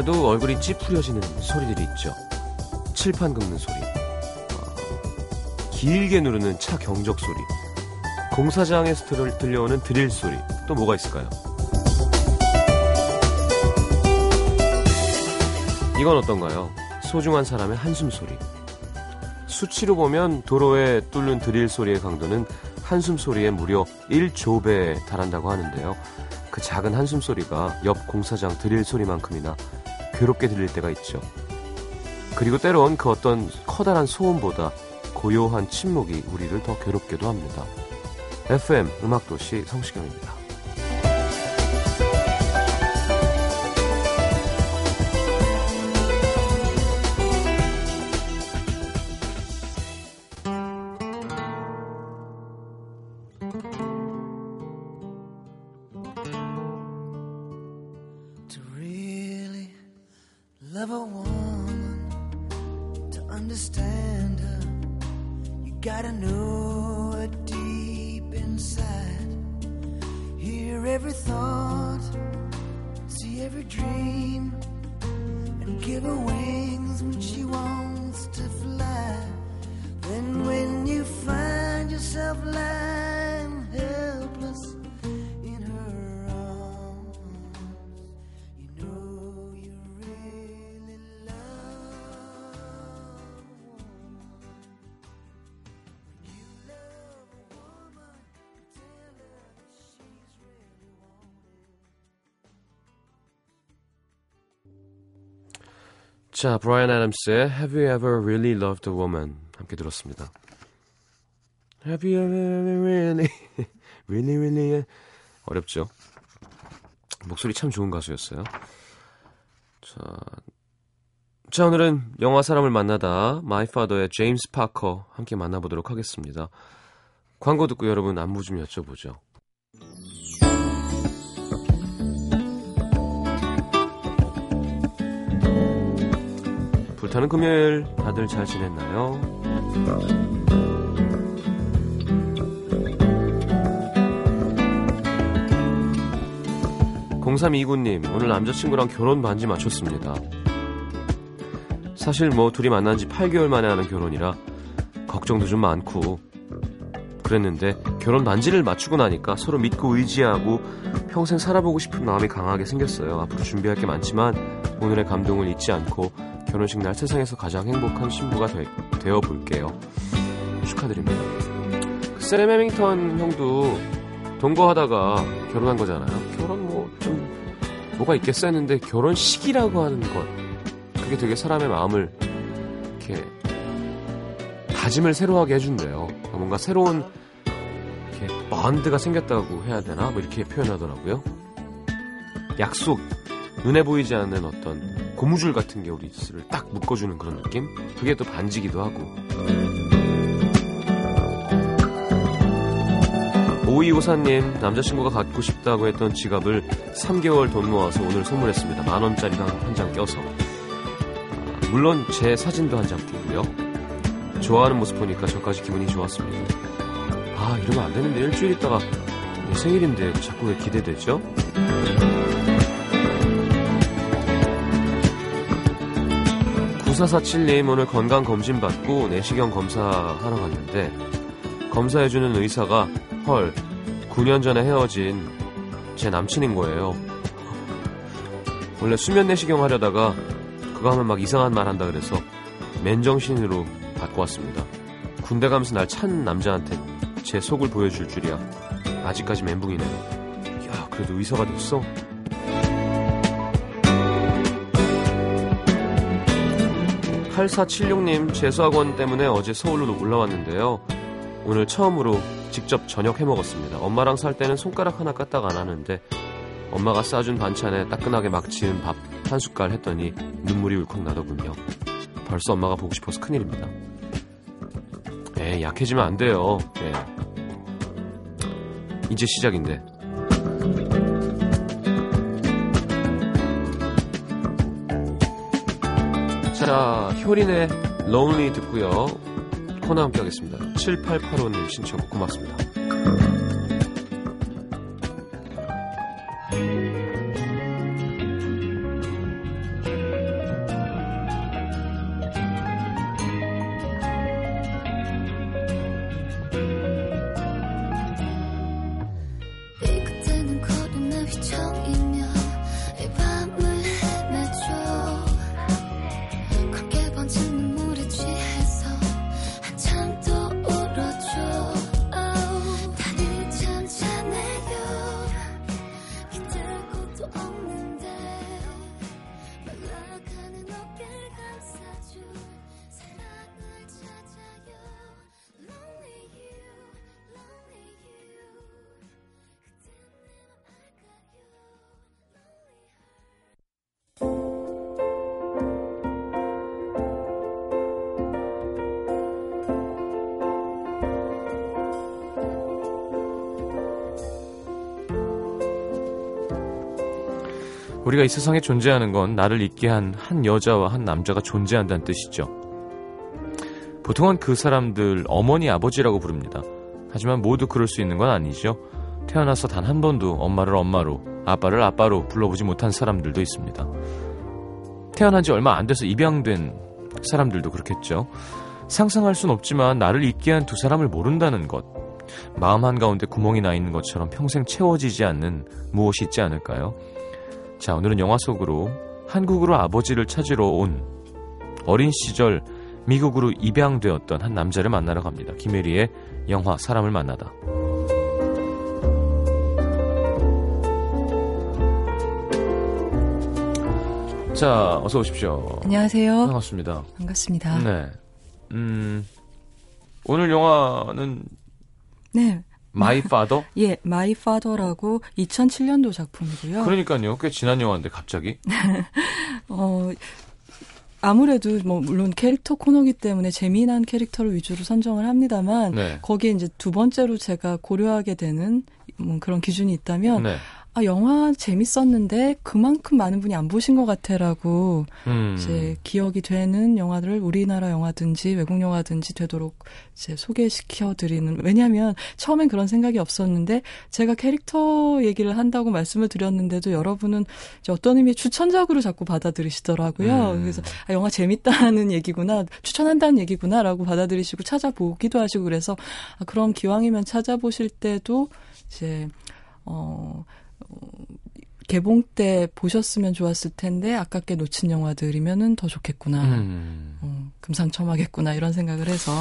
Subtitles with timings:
[0.00, 2.14] 해도 얼굴이 찌푸려지는 소리들이 있죠.
[2.94, 7.36] 칠판 긁는 소리, 어, 길게 누르는 차 경적 소리,
[8.32, 9.04] 공사장에서
[9.36, 11.28] 들려오는 드릴 소리, 또 뭐가 있을까요?
[16.00, 16.70] 이건 어떤가요?
[17.02, 18.38] 소중한 사람의 한숨 소리.
[19.46, 22.46] 수치로 보면 도로에 뚫는 드릴 소리의 강도는
[22.82, 25.94] 한숨 소리의 무려 1조 배에 달한다고 하는데요.
[26.50, 29.54] 그 작은 한숨 소리가 옆 공사장 드릴 소리만큼이나
[30.20, 31.18] 괴롭게 들릴 때가 있죠.
[32.36, 34.70] 그리고 때론 그 어떤 커다란 소음보다
[35.14, 37.64] 고요한 침묵이 우리를 더 괴롭게도 합니다.
[38.50, 40.40] FM 음악도시 성시경입니다.
[60.72, 62.08] love a woman
[63.10, 64.60] to understand her.
[65.64, 69.36] You gotta know her deep inside.
[70.38, 72.02] Hear every thought,
[73.08, 74.54] see every dream,
[75.60, 79.18] and give her wings when she wants to fly.
[80.02, 82.89] Then when you find yourself lying.
[106.40, 110.32] 자, 브라이언 애덤스의 Have You Ever Really Loved a Woman 함께 들었습니다.
[111.86, 113.28] Have you ever really, really,
[114.08, 114.84] really
[115.44, 115.86] 어렵죠.
[117.26, 118.42] 목소리 참 좋은 가수였어요.
[119.82, 120.00] 자,
[121.50, 126.48] 자 오늘은 영화 사람을 만나다 마이 파더의 제임스 파커 함께 만나보도록 하겠습니다.
[127.38, 129.18] 광고 듣고 여러분 안부 좀 여쭤보죠.
[137.00, 139.18] 불타는 금요일 다들 잘 지냈나요?
[147.22, 150.14] 0329님, 오늘 남자친구랑 결혼 반지 맞췄습니다.
[151.94, 154.34] 사실 뭐 둘이 만난 지 8개월 만에 하는 결혼이라
[155.06, 156.20] 걱정도 좀 많고
[157.22, 160.60] 그랬는데 결혼 반지를 맞추고 나니까 서로 믿고 의지하고
[161.08, 163.20] 평생 살아보고 싶은 마음이 강하게 생겼어요.
[163.20, 164.34] 앞으로 준비할 게 많지만
[164.82, 168.64] 오늘의 감동을 잊지 않고 결혼식 날 세상에서 가장 행복한 신부가 되,
[169.00, 169.68] 되어 볼게요.
[170.66, 171.20] 축하드립니다.
[172.16, 173.78] 그 세렘 해밍턴 형도
[174.40, 176.36] 동거하다가 결혼한 거잖아요.
[176.36, 177.40] 결혼 뭐 좀
[178.00, 180.26] 뭐가 있겠어 했는데 결혼식이라고 하는 것
[181.02, 182.10] 그게 되게 사람의 마음을
[182.98, 183.22] 이렇게
[184.74, 186.08] 다짐을 새로 하게 해준대요.
[186.32, 187.04] 뭔가 새로운
[188.18, 190.10] 이렇게 번드가 생겼다고 해야 되나?
[190.10, 191.22] 뭐 이렇게 표현하더라고요.
[192.58, 193.00] 약속,
[193.64, 194.80] 눈에 보이지 않는 어떤
[195.20, 196.10] 고무줄 같은 게 우리를
[196.48, 197.68] 딱 묶어주는 그런 느낌?
[197.98, 199.04] 그게 또 반지기도 하고.
[203.68, 206.62] 오이오사님, 남자친구가 갖고 싶다고 했던 지갑을
[206.94, 208.82] 3개월 돈 모아서 오늘 선물했습니다.
[208.82, 210.18] 만원짜리랑 한 장 껴서.
[210.20, 213.42] 아, 물론 제 사진도 한 장 끼고요.
[214.40, 216.54] 좋아하는 모습 보니까 저까지 기분이 좋았습니다.
[217.36, 221.20] 아, 이러면 안 되는데 일주일 있다가 내 생일인데 자꾸 왜 기대되죠?
[227.00, 230.92] 9447님 오늘 건강검진 받고 내시경 검사하러 갔는데
[231.70, 232.88] 검사해주는 의사가
[233.26, 233.54] 헐
[234.10, 235.26] 9년 전에 헤어진
[235.96, 236.94] 제 남친인 거예요.
[238.82, 240.14] 원래 수면 내시경 하려다가
[240.74, 242.16] 그거 하면 막 이상한 말 한다 그래서
[242.84, 243.64] 맨정신으로
[243.98, 244.62] 받고 왔습니다.
[245.22, 246.78] 군대 가면서 날 찬 남자한테
[247.22, 248.38] 제 속을 보여줄 줄이야.
[249.04, 249.84] 아직까지 멘붕이네.
[249.84, 251.80] 야 그래도 의사가 됐어?
[257.46, 260.80] 8476님 재수학원 때문에 어제 서울로 올라왔는데요.
[261.44, 262.18] 오늘 처음으로
[262.50, 263.78] 직접 저녁 해 먹었습니다.
[263.78, 266.00] 엄마랑 살 때는 손가락 하나 까딱 안 하는데
[266.72, 268.96] 엄마가 싸준 반찬에 따끈하게 막 지은 밥
[269.30, 271.52] 한 숟갈 했더니 눈물이 울컥 나더군요.
[272.26, 273.68] 벌써 엄마가 보고 싶어서 큰일입니다.
[275.38, 276.58] 에 약해지면 안 돼요.
[276.80, 276.92] 예.
[279.08, 279.80] 이제 시작인데.
[286.70, 287.66] 자, 효린의
[288.06, 289.06] Lonely 듣고요.
[289.82, 290.56] 코너 함께 하겠습니다.
[290.74, 292.56] 7885님 신청 고맙습니다.
[358.10, 362.48] 우리가 이 세상에 존재하는 건 나를 잊게 한 한 여자와 한 남자가 존재한다는 뜻이죠.
[364.02, 366.60] 보통은 그 사람들 어머니 아버지라고 부릅니다.
[367.12, 368.78] 하지만 모두 그럴 수 있는 건 아니죠.
[369.28, 373.86] 태어나서 단 한 번도 엄마를 엄마로, 아빠를 아빠로 불러보지 못한 사람들도 있습니다.
[375.14, 376.74] 태어난 지 얼마 안 돼서 입양된
[377.22, 378.26] 사람들도 그렇겠죠.
[378.88, 381.84] 상상할 순 없지만 나를 잊게 한 두 사람을 모른다는 것.
[382.56, 386.94] 마음 한가운데 구멍이 나 있는 것처럼 평생 채워지지 않는 무엇이 있지 않을까요?
[387.80, 388.90] 자, 오늘은 영화 속으로
[389.26, 391.02] 한국으로 아버지를 찾으러 온
[391.86, 392.62] 어린 시절
[393.06, 395.54] 미국으로 입양되었던 한 남자를 만나러 갑니다.
[395.54, 396.08] 김혜리의
[396.50, 397.50] 영화 사람을 만나다.
[404.54, 405.80] 자, 어서 오십시오.
[405.82, 406.36] 안녕하세요.
[406.36, 407.02] 반갑습니다.
[407.16, 407.78] 반갑습니다.
[407.78, 408.10] 네.
[408.72, 409.26] 음,
[410.26, 411.44] 오늘 영화는
[412.34, 412.62] 네.
[412.92, 413.64] 마이 파더?
[413.78, 416.84] 예, 마이 파더라고 2007년도 작품이고요.
[416.84, 417.38] 그러니까요.
[417.38, 418.58] 꽤 지난 영화인데 갑자기.
[419.68, 420.10] 어
[421.20, 426.18] 아무래도 뭐 물론 캐릭터 코너기 때문에 재미난 캐릭터를 위주로 선정을 합니다만 네.
[426.22, 428.82] 거기에 이제 두 번째로 제가 고려하게 되는
[429.16, 430.56] 뭐 그런 기준이 있다면 네.
[430.92, 435.54] 아 영화 재밌었는데 그만큼 많은 분이 안 보신 것 같아라고 음.
[435.56, 439.78] 이제 기억이 되는 영화들을 우리나라 영화든지 외국 영화든지 되도록
[440.14, 447.44] 이제 소개시켜 드리는 왜냐하면 처음엔 그런 생각이 없었는데 제가 캐릭터 얘기를 한다고 말씀을 드렸는데도 여러분은
[447.80, 450.52] 이제 어떤 의미의 추천작으로 자꾸 받아들이시더라고요.
[450.54, 450.62] 음.
[450.62, 455.96] 그래서 아, 영화 재밌다는 얘기구나 추천한다는 얘기구나라고 받아들이시고 찾아보기도 하시고 그래서
[456.40, 458.48] 아, 그럼 기왕이면 찾아보실 때도
[458.88, 459.28] 이제
[459.84, 460.44] 어.
[460.90, 460.96] 어,
[461.88, 466.42] 개봉 때 보셨으면 좋았을 텐데 아깝게 놓친 영화들이면은 더 좋겠구나.
[466.44, 467.18] 음.
[467.20, 469.32] 어, 금상첨화겠구나 이런 생각을 해서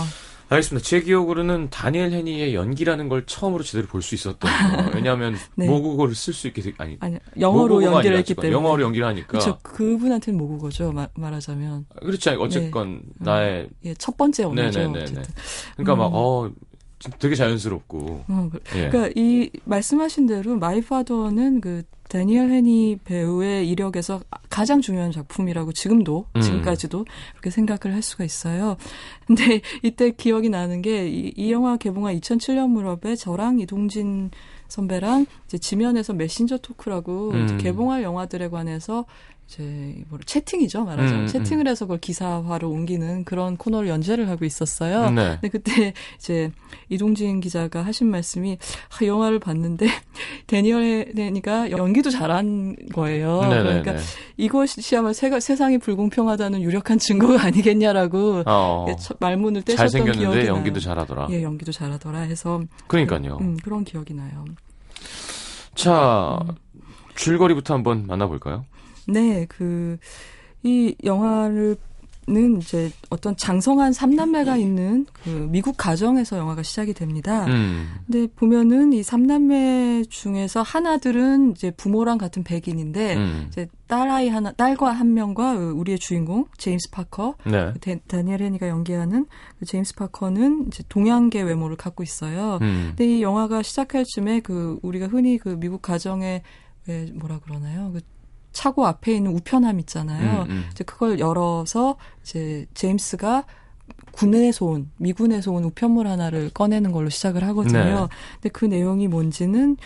[0.52, 0.84] 알겠습니다.
[0.84, 4.48] 제 기억으로는 다니엘 헤니의 연기라는 걸 처음으로 제대로 볼 수 있었던 거.
[4.98, 5.68] 왜냐하면 네.
[5.68, 9.60] 모국어를 쓸 수 있게 되, 아니 아니 영어로 연기를 했기 때문에 영어로 연기를 하니까 그렇죠.
[9.62, 10.92] 그분한테는 모국어죠.
[10.92, 14.80] 마- 말하자면 그렇지 않 어쨌건 나의 예, 첫 번째 언어죠.
[14.80, 15.04] 네네네네.
[15.04, 15.24] 어쨌든.
[15.76, 16.12] 그러니까 막 음.
[16.16, 16.52] 어
[17.20, 18.90] 되게 자연스럽고 어, 그- 예.
[18.90, 26.26] 그러니까 이 말씀하신 대로 마이 파더는 그 다니엘 헤니 배우의 이력에서 가장 중요한 작품이라고 지금도
[26.36, 26.42] 음.
[26.42, 28.78] 지금까지도 그렇게 생각을 할 수가 있어요.
[29.28, 34.32] 근데 이때 기억이 나는 게이 영화 개봉한 2007년 무렵에 저랑 이동진
[34.68, 37.58] 선배랑 이제 지면에서 메신저 토크라고 음.
[37.62, 39.06] 개봉할 영화들에 관해서
[39.50, 45.10] 이제 뭐 채팅이죠 말하자면 음, 채팅을 해서 그걸 기사화로 옮기는 그런 코너를 연재를 하고 있었어요.
[45.10, 45.40] 네.
[45.42, 46.52] 근데 그때 이제
[46.88, 49.88] 이동진 기자가 하신 말씀이 아, 영화를 봤는데
[50.46, 53.42] 데니얼 헤니가 연기도 잘한 거예요.
[53.42, 53.82] 네네네.
[53.82, 53.96] 그러니까
[54.38, 58.86] 이것이야말로 세, 세상이 불공평하다는 유력한 증거가 아니겠냐라고 어,
[59.20, 60.56] 말문을 떼셨던 기억이 잘생겼는데 나요.
[60.56, 61.28] 연기도 잘하더라.
[61.32, 63.40] 예, 연기도 잘하더라 해서 그러니까요.
[63.42, 64.46] 음, 그런 기억이 나요.
[65.74, 66.40] 자
[67.16, 68.66] 줄거리부터 한번 만나볼까요?
[69.12, 69.98] 네, 그,
[70.64, 71.78] 이 영화를,
[72.30, 77.46] 는 이제 어떤 장성한 삼남매가 있는 그 미국 가정에서 영화가 시작이 됩니다.
[77.48, 77.90] 음.
[78.06, 83.46] 근데 보면은 이 삼남매 중에서 하나들은 이제 부모랑 같은 백인인데 음.
[83.48, 87.74] 이제 딸아이 하나, 딸과 한 명과 우리의 주인공 제임스 파커, 네.
[87.82, 89.26] 데, 다니엘 헤니가 연기하는
[89.58, 92.60] 그 제임스 파커는 이제 동양계 외모를 갖고 있어요.
[92.62, 92.94] 음.
[92.96, 96.44] 근데 이 영화가 시작할 쯤에 그 우리가 흔히 그 미국 가정에
[96.88, 97.92] 왜 뭐라 그러나요?
[97.92, 98.02] 그
[98.52, 100.44] 차고 앞에 있는 우편함 있잖아요.
[100.44, 100.66] 음, 음.
[100.72, 103.46] 이제 그걸 열어서 이제 제임스가
[104.12, 107.84] 군에서 온 미군에서 온 우편물 하나를 꺼내는 걸로 시작을 하거든요.
[107.84, 108.08] 네.
[108.36, 109.78] 근데 그 내용이 뭔지는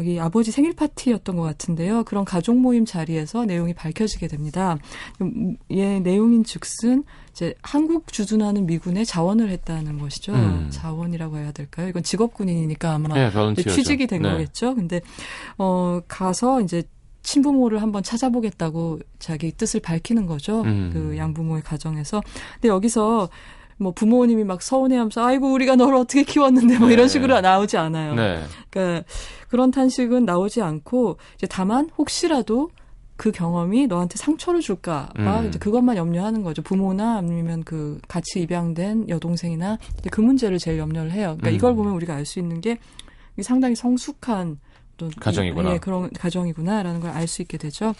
[0.00, 2.02] 여기 아버지 생일 파티였던 것 같은데요.
[2.04, 4.76] 그런 가족 모임 자리에서 내용이 밝혀지게 됩니다.
[5.20, 10.32] 음, 얘 내용인 즉슨 이제 한국 주둔하는 미군에 자원을 했다는 것이죠.
[10.32, 10.68] 음.
[10.70, 11.88] 자원이라고 해야 될까요?
[11.88, 13.54] 이건 직업 군인이니까 아마 네.
[13.62, 14.30] 취직이 된 네.
[14.30, 14.74] 거겠죠.
[14.74, 15.00] 근데
[15.58, 16.82] 어 가서 이제
[17.24, 20.62] 친부모를 한번 찾아보겠다고 자기 뜻을 밝히는 거죠.
[20.62, 20.90] 음.
[20.92, 22.22] 그 양부모의 가정에서.
[22.54, 23.28] 근데 여기서
[23.76, 26.94] 뭐 부모님이 막 서운해하면서 아이고 우리가 너를 어떻게 키웠는데 뭐 네.
[26.94, 28.14] 이런 식으로 나오지 않아요.
[28.14, 28.44] 네.
[28.70, 29.04] 그러니까
[29.48, 32.70] 그런 탄식은 나오지 않고 이제 다만 혹시라도
[33.16, 35.48] 그 경험이 너한테 상처를 줄까 봐 음.
[35.48, 36.62] 이제 그것만 염려하는 거죠.
[36.62, 39.78] 부모나 아니면 그 같이 입양된 여동생이나
[40.10, 41.36] 그 문제를 제일 염려를 해요.
[41.38, 41.54] 그러니까 음.
[41.54, 42.78] 이걸 보면 우리가 알 수 있는 게
[43.42, 44.58] 상당히 성숙한
[44.94, 45.72] 어떤 가정이구나.
[45.74, 47.94] 예, 그런 가정이구나라는 걸 알 수 있게 되죠.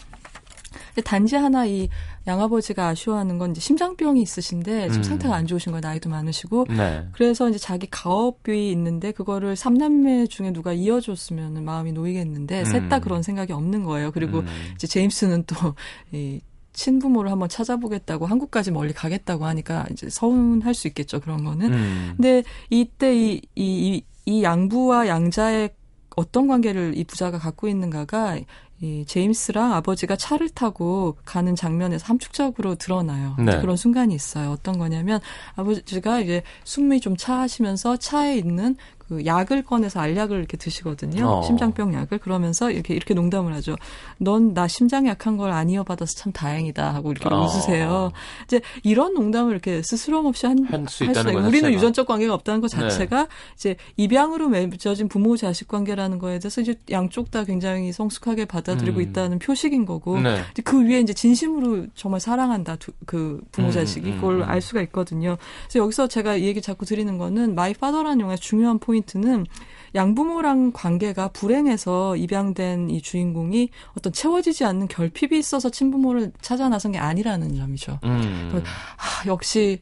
[1.03, 1.87] 단지 하나 이
[2.27, 5.03] 양아버지가 아쉬워하는 건 이제 심장병이 있으신데 지금 음.
[5.03, 5.81] 상태가 안 좋으신 거예요.
[5.81, 6.67] 나이도 많으시고.
[6.69, 7.07] 네.
[7.13, 12.65] 그래서 이제 자기 가업이 있는데 그거를 삼남매 중에 누가 이어줬으면 마음이 놓이겠는데 음.
[12.65, 14.11] 셋다 그런 생각이 없는 거예요.
[14.11, 14.47] 그리고 음.
[14.75, 15.75] 이제 제임스는 또
[16.11, 16.41] 이
[16.73, 21.21] 친부모를 한번 찾아보겠다고 한국까지 멀리 가겠다고 하니까 이제 서운할 수 있겠죠.
[21.21, 21.73] 그런 거는.
[21.73, 22.13] 음.
[22.17, 25.69] 근데 이때 이, 이, 이 양부와 양자의
[26.15, 28.39] 어떤 관계를 이 부자가 갖고 있는가가
[28.81, 33.35] 이 제임스랑 아버지가 차를 타고 가는 장면에서 함축적으로 드러나요.
[33.39, 33.59] 네.
[33.61, 34.51] 그런 순간이 있어요.
[34.51, 35.21] 어떤 거냐면
[35.55, 38.75] 아버지가 이제 숨이 좀 차하시면서 차에 있는
[39.07, 41.25] 그 약을 꺼내서 알약을 이렇게 드시거든요.
[41.27, 41.41] 어.
[41.43, 43.75] 심장병 약을 그러면서 이렇게 이렇게 농담을 하죠.
[44.19, 47.43] 넌 나 심장 약한 걸 안 이어받아서 참 다행이다 하고 이렇게 어.
[47.43, 48.11] 웃으세요.
[48.45, 52.71] 이제 이런 농담을 이렇게 스스럼 없이 한, 할수 있다는 거 우리는 유전적 관계가 없다는 것
[52.71, 52.79] 네.
[52.81, 53.27] 자체가 네.
[53.55, 59.01] 이제 입양으로 맺어진 부모 자식 관계라는 거에 대해서 이제 양쪽 다 굉장히 성숙하게 받아들이고 음.
[59.01, 60.41] 있다는 표식인 거고 네.
[60.63, 64.61] 그 위에 이제 진심으로 정말 사랑한다 두, 그 부모 음, 자식이 음, 그걸 음, 알
[64.61, 65.37] 수가 있거든요.
[65.63, 69.45] 그래서 여기서 제가 이 얘기 자꾸 드리는 거는 마이 파더라는 영화의 중요한 포인트 포인트는
[69.93, 76.97] 양부모랑 관계가 불행해서 입양된 이 주인공이 어떤 채워지지 않는 결핍이 있어서 친부모를 찾아 나선 게
[76.97, 77.99] 아니라는 점이죠.
[78.03, 78.51] 음.
[78.63, 79.79] 아, 역시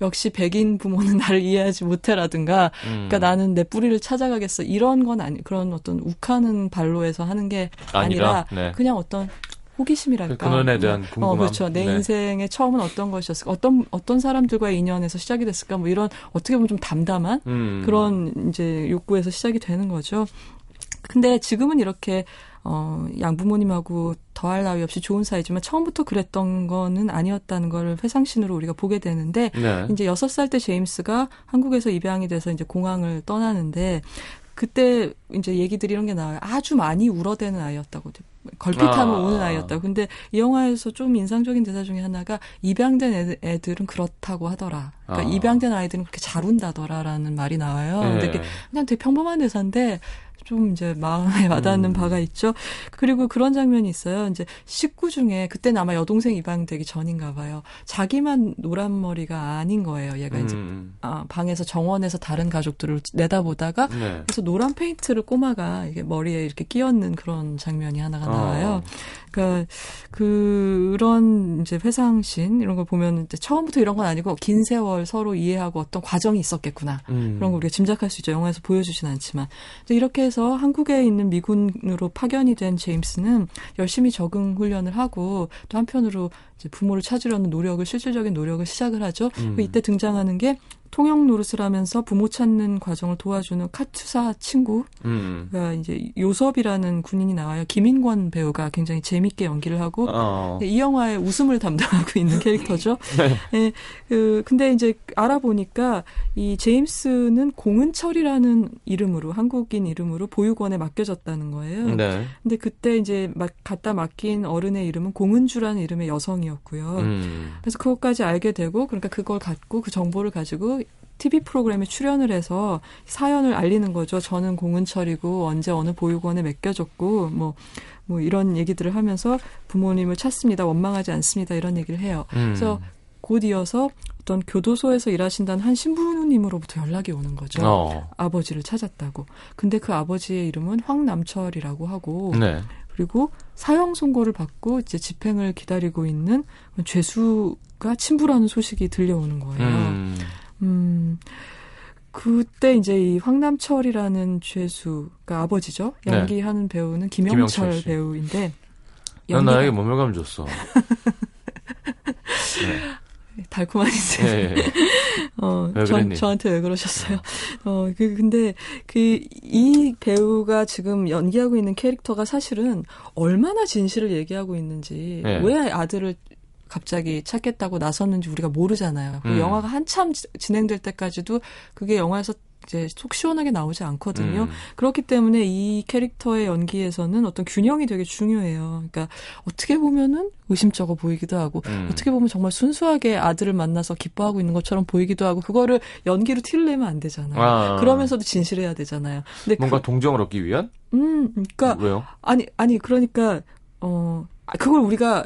[0.00, 3.08] 역시 백인 부모는 나를 이해하지 못해라든가, 음.
[3.08, 8.44] 그러니까 나는 내 뿌리를 찾아가겠어 이런 건 아니 그런 어떤 욱하는 발로에서 하는 게 아니라,
[8.44, 8.72] 아니라 네.
[8.76, 9.28] 그냥 어떤
[9.78, 10.36] 호기심이랄까.
[10.36, 11.34] 그 근원에 대한 어, 궁금함.
[11.34, 11.68] 어, 그렇죠.
[11.68, 11.92] 내 네.
[11.94, 13.50] 인생의 처음은 어떤 것이었을까?
[13.50, 15.78] 어떤 어떤 사람들과의 인연에서 시작이 됐을까?
[15.78, 17.82] 뭐 이런 어떻게 보면 좀 담담한 음.
[17.84, 20.26] 그런 이제 욕구에서 시작이 되는 거죠.
[21.02, 22.24] 근데 지금은 이렇게
[22.64, 28.98] 어, 양부모님하고 더할 나위 없이 좋은 사이지만 처음부터 그랬던 거는 아니었다는 걸 회상신으로 우리가 보게
[28.98, 29.86] 되는데 네.
[29.90, 34.02] 이제 여섯 살 때 제임스가 한국에서 입양이 돼서 이제 공항을 떠나는데
[34.58, 36.40] 그때 이제 얘기들이 이런 게 나와요.
[36.42, 38.10] 아주 많이 울어대는 아이였다고.
[38.58, 39.18] 걸핏하면 아.
[39.18, 39.80] 우는 아이였다고.
[39.80, 44.90] 근데 이 영화에서 좀 인상적인 대사 중에 하나가 입양된 애들, 은 그렇다고 하더라.
[45.06, 45.32] 그러니까 아.
[45.32, 48.02] 입양된 아이들은 그렇게 잘 운다더라라는 말이 나와요.
[48.02, 48.10] 네.
[48.10, 50.00] 근데 그냥 되게 평범한 대사인데
[50.48, 51.92] 좀 이제 마음에 와닿는 음.
[51.92, 52.54] 바가 있죠.
[52.90, 54.28] 그리고 그런 장면이 있어요.
[54.28, 57.62] 이제 식구 중에 그때는 아마 여동생 입양되기 전인가 봐요.
[57.84, 60.18] 자기만 노란 머리가 아닌 거예요.
[60.18, 60.44] 얘가 음.
[60.46, 60.56] 이제
[61.02, 64.22] 아, 방에서 정원에서 다른 가족들을 내다보다가 네.
[64.26, 68.30] 그래서 노란 페인트를 꼬마가 이게 머리에 이렇게 끼얹는 그런 장면이 하나가 어.
[68.30, 68.82] 나와요.
[69.30, 69.66] 그러니까
[70.10, 75.80] 그런 이제 회상신 이런 걸 보면 이제 처음부터 이런 건 아니고 긴 세월 서로 이해하고
[75.80, 77.34] 어떤 과정이 있었겠구나 음.
[77.36, 78.32] 그런 걸 우리가 짐작할 수 있죠.
[78.32, 79.46] 영화에서 보여주진 않지만
[79.90, 86.30] 이렇게 해서 한국에 있는 미군으로 파견이 된 제임스는 열심히 적응 훈련을 하고 또 한편으로
[86.70, 89.30] 부모를 찾으려는 노력을 실질적인 노력을 시작을 하죠.
[89.38, 89.60] 음.
[89.60, 90.58] 이때 등장하는 게
[90.90, 95.76] 통역 노릇을 하면서 부모 찾는 과정을 도와주는 카투사 친구가 음.
[95.78, 97.64] 이제 요섭이라는 군인이 나와요.
[97.68, 100.58] 김인권 배우가 굉장히 재밌게 연기를 하고 어.
[100.62, 102.98] 이 영화의 웃음을 담당하고 있는 캐릭터죠.
[103.16, 103.36] 네.
[103.52, 103.72] 네.
[104.08, 111.94] 그 근데 이제 알아보니까 이 제임스는 공은철이라는 이름으로 한국인 이름으로 보육원에 맡겨졌다는 거예요.
[111.94, 112.24] 네.
[112.42, 116.98] 근데 그때 이제 막 갖다 맡긴 어른의 이름은 공은주라는 이름의 여성이 었고요.
[116.98, 117.54] 음.
[117.60, 120.80] 그래서 그것까지 알게 되고 그러니까 그걸 갖고 그 정보를 가지고
[121.18, 124.20] TV 프로그램에 출연을 해서 사연을 알리는 거죠.
[124.20, 127.54] 저는 공은철이고 언제 어느 보육원에 맡겨졌고 뭐,
[128.06, 130.64] 뭐 이런 얘기들을 하면서 부모님을 찾습니다.
[130.64, 131.54] 원망하지 않습니다.
[131.54, 132.24] 이런 얘기를 해요.
[132.34, 132.54] 음.
[132.54, 132.80] 그래서
[133.20, 133.90] 곧 이어서
[134.20, 137.62] 어떤 교도소에서 일하신다는 한 신부님으로부터 연락이 오는 거죠.
[137.64, 138.10] 어.
[138.16, 139.26] 아버지를 찾았다고.
[139.56, 142.60] 근데 그 아버지의 이름은 황남철이라고 하고 네.
[142.98, 146.42] 그리고 사형 선고를 받고 이제 집행을 기다리고 있는
[146.84, 149.68] 죄수가 친부라는 소식이 들려오는 거예요.
[149.68, 150.18] 음.
[150.62, 151.20] 음,
[152.10, 155.94] 그때 이제 이 황남철이라는 죄수, 그러니까 아버지죠.
[156.06, 156.12] 네.
[156.12, 156.68] 연기하는 네.
[156.70, 158.52] 배우는 김영철, 김영철 배우인데.
[159.28, 160.44] 난 나에게 모멸감 줬어.
[162.62, 162.98] 네.
[163.50, 164.26] 달콤한 인생.
[164.26, 164.62] 네, 네.
[165.40, 167.18] 어, 저, 저한테 왜 그러셨어요?
[167.64, 168.54] 어, 그, 근데,
[168.86, 168.98] 그,
[169.42, 175.38] 이 배우가 지금 연기하고 있는 캐릭터가 사실은 얼마나 진실을 얘기하고 있는지, 네.
[175.38, 176.16] 왜 아들을
[176.68, 179.20] 갑자기 찾겠다고 나섰는지 우리가 모르잖아요.
[179.22, 179.38] 그 음.
[179.38, 181.40] 영화가 한참 진행될 때까지도
[181.74, 182.34] 그게 영화에서
[182.68, 184.42] 이제 속 시원하게 나오지 않거든요.
[184.42, 184.48] 음.
[184.76, 188.84] 그렇기 때문에 이 캐릭터의 연기에서는 어떤 균형이 되게 중요해요.
[188.90, 189.08] 그러니까
[189.44, 191.88] 어떻게 보면은 의심쩍어 보이기도 하고 음.
[191.90, 196.86] 어떻게 보면 정말 순수하게 아들을 만나서 기뻐하고 있는 것처럼 보이기도 하고 그거를 연기로 티를 내면
[196.86, 197.40] 안 되잖아요.
[197.40, 197.76] 아.
[197.76, 199.22] 그러면서도 진실해야 되잖아요.
[199.44, 200.70] 근데 뭔가 그, 동정을 얻기 위한?
[200.92, 202.04] 음, 그러니까 왜요?
[202.20, 203.40] 아니 아니 그러니까
[203.80, 205.24] 어 아, 그걸 우리가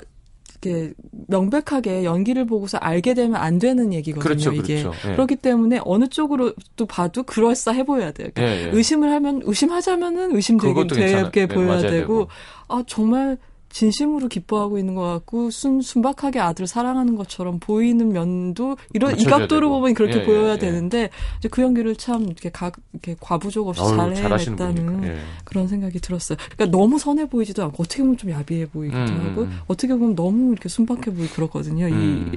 [0.62, 0.92] 이렇게
[1.28, 4.22] 명백하게 연기를 보고서 알게 되면 안 되는 얘기거든요.
[4.22, 5.08] 그렇죠, 이게 그렇죠.
[5.08, 5.12] 예.
[5.12, 8.28] 그렇기 때문에 어느 쪽으로 또 봐도 그럴싸해 보여야 돼요.
[8.32, 8.70] 그러니까 예, 예.
[8.72, 10.86] 의심을 하면 의심하자면은 의심되게.
[10.86, 12.28] 되게 네, 보여야 되고 되고.
[12.68, 13.36] 아 정말
[13.72, 19.66] 진심으로 기뻐하고 있는 것 같고 순 순박하게 아들을 사랑하는 것처럼 보이는 면도 이런 이 각도로
[19.66, 19.80] 되고.
[19.80, 20.58] 보면 그렇게 예, 보여야 예, 예.
[20.58, 25.04] 되는데 이제 그 연기를 참 이렇게 각 이렇게 과부족 없이 잘 해냈다는.
[25.04, 25.16] 예.
[25.44, 26.36] 그런 생각이 들었어요.
[26.54, 29.58] 그러니까 너무 선해 보이지도 않고 어떻게 보면 좀 야비해 보이기도 음, 하고 음.
[29.66, 31.86] 어떻게 보면 너무 이렇게 순박해 보이고 그렇거든요.
[31.86, 32.32] 음.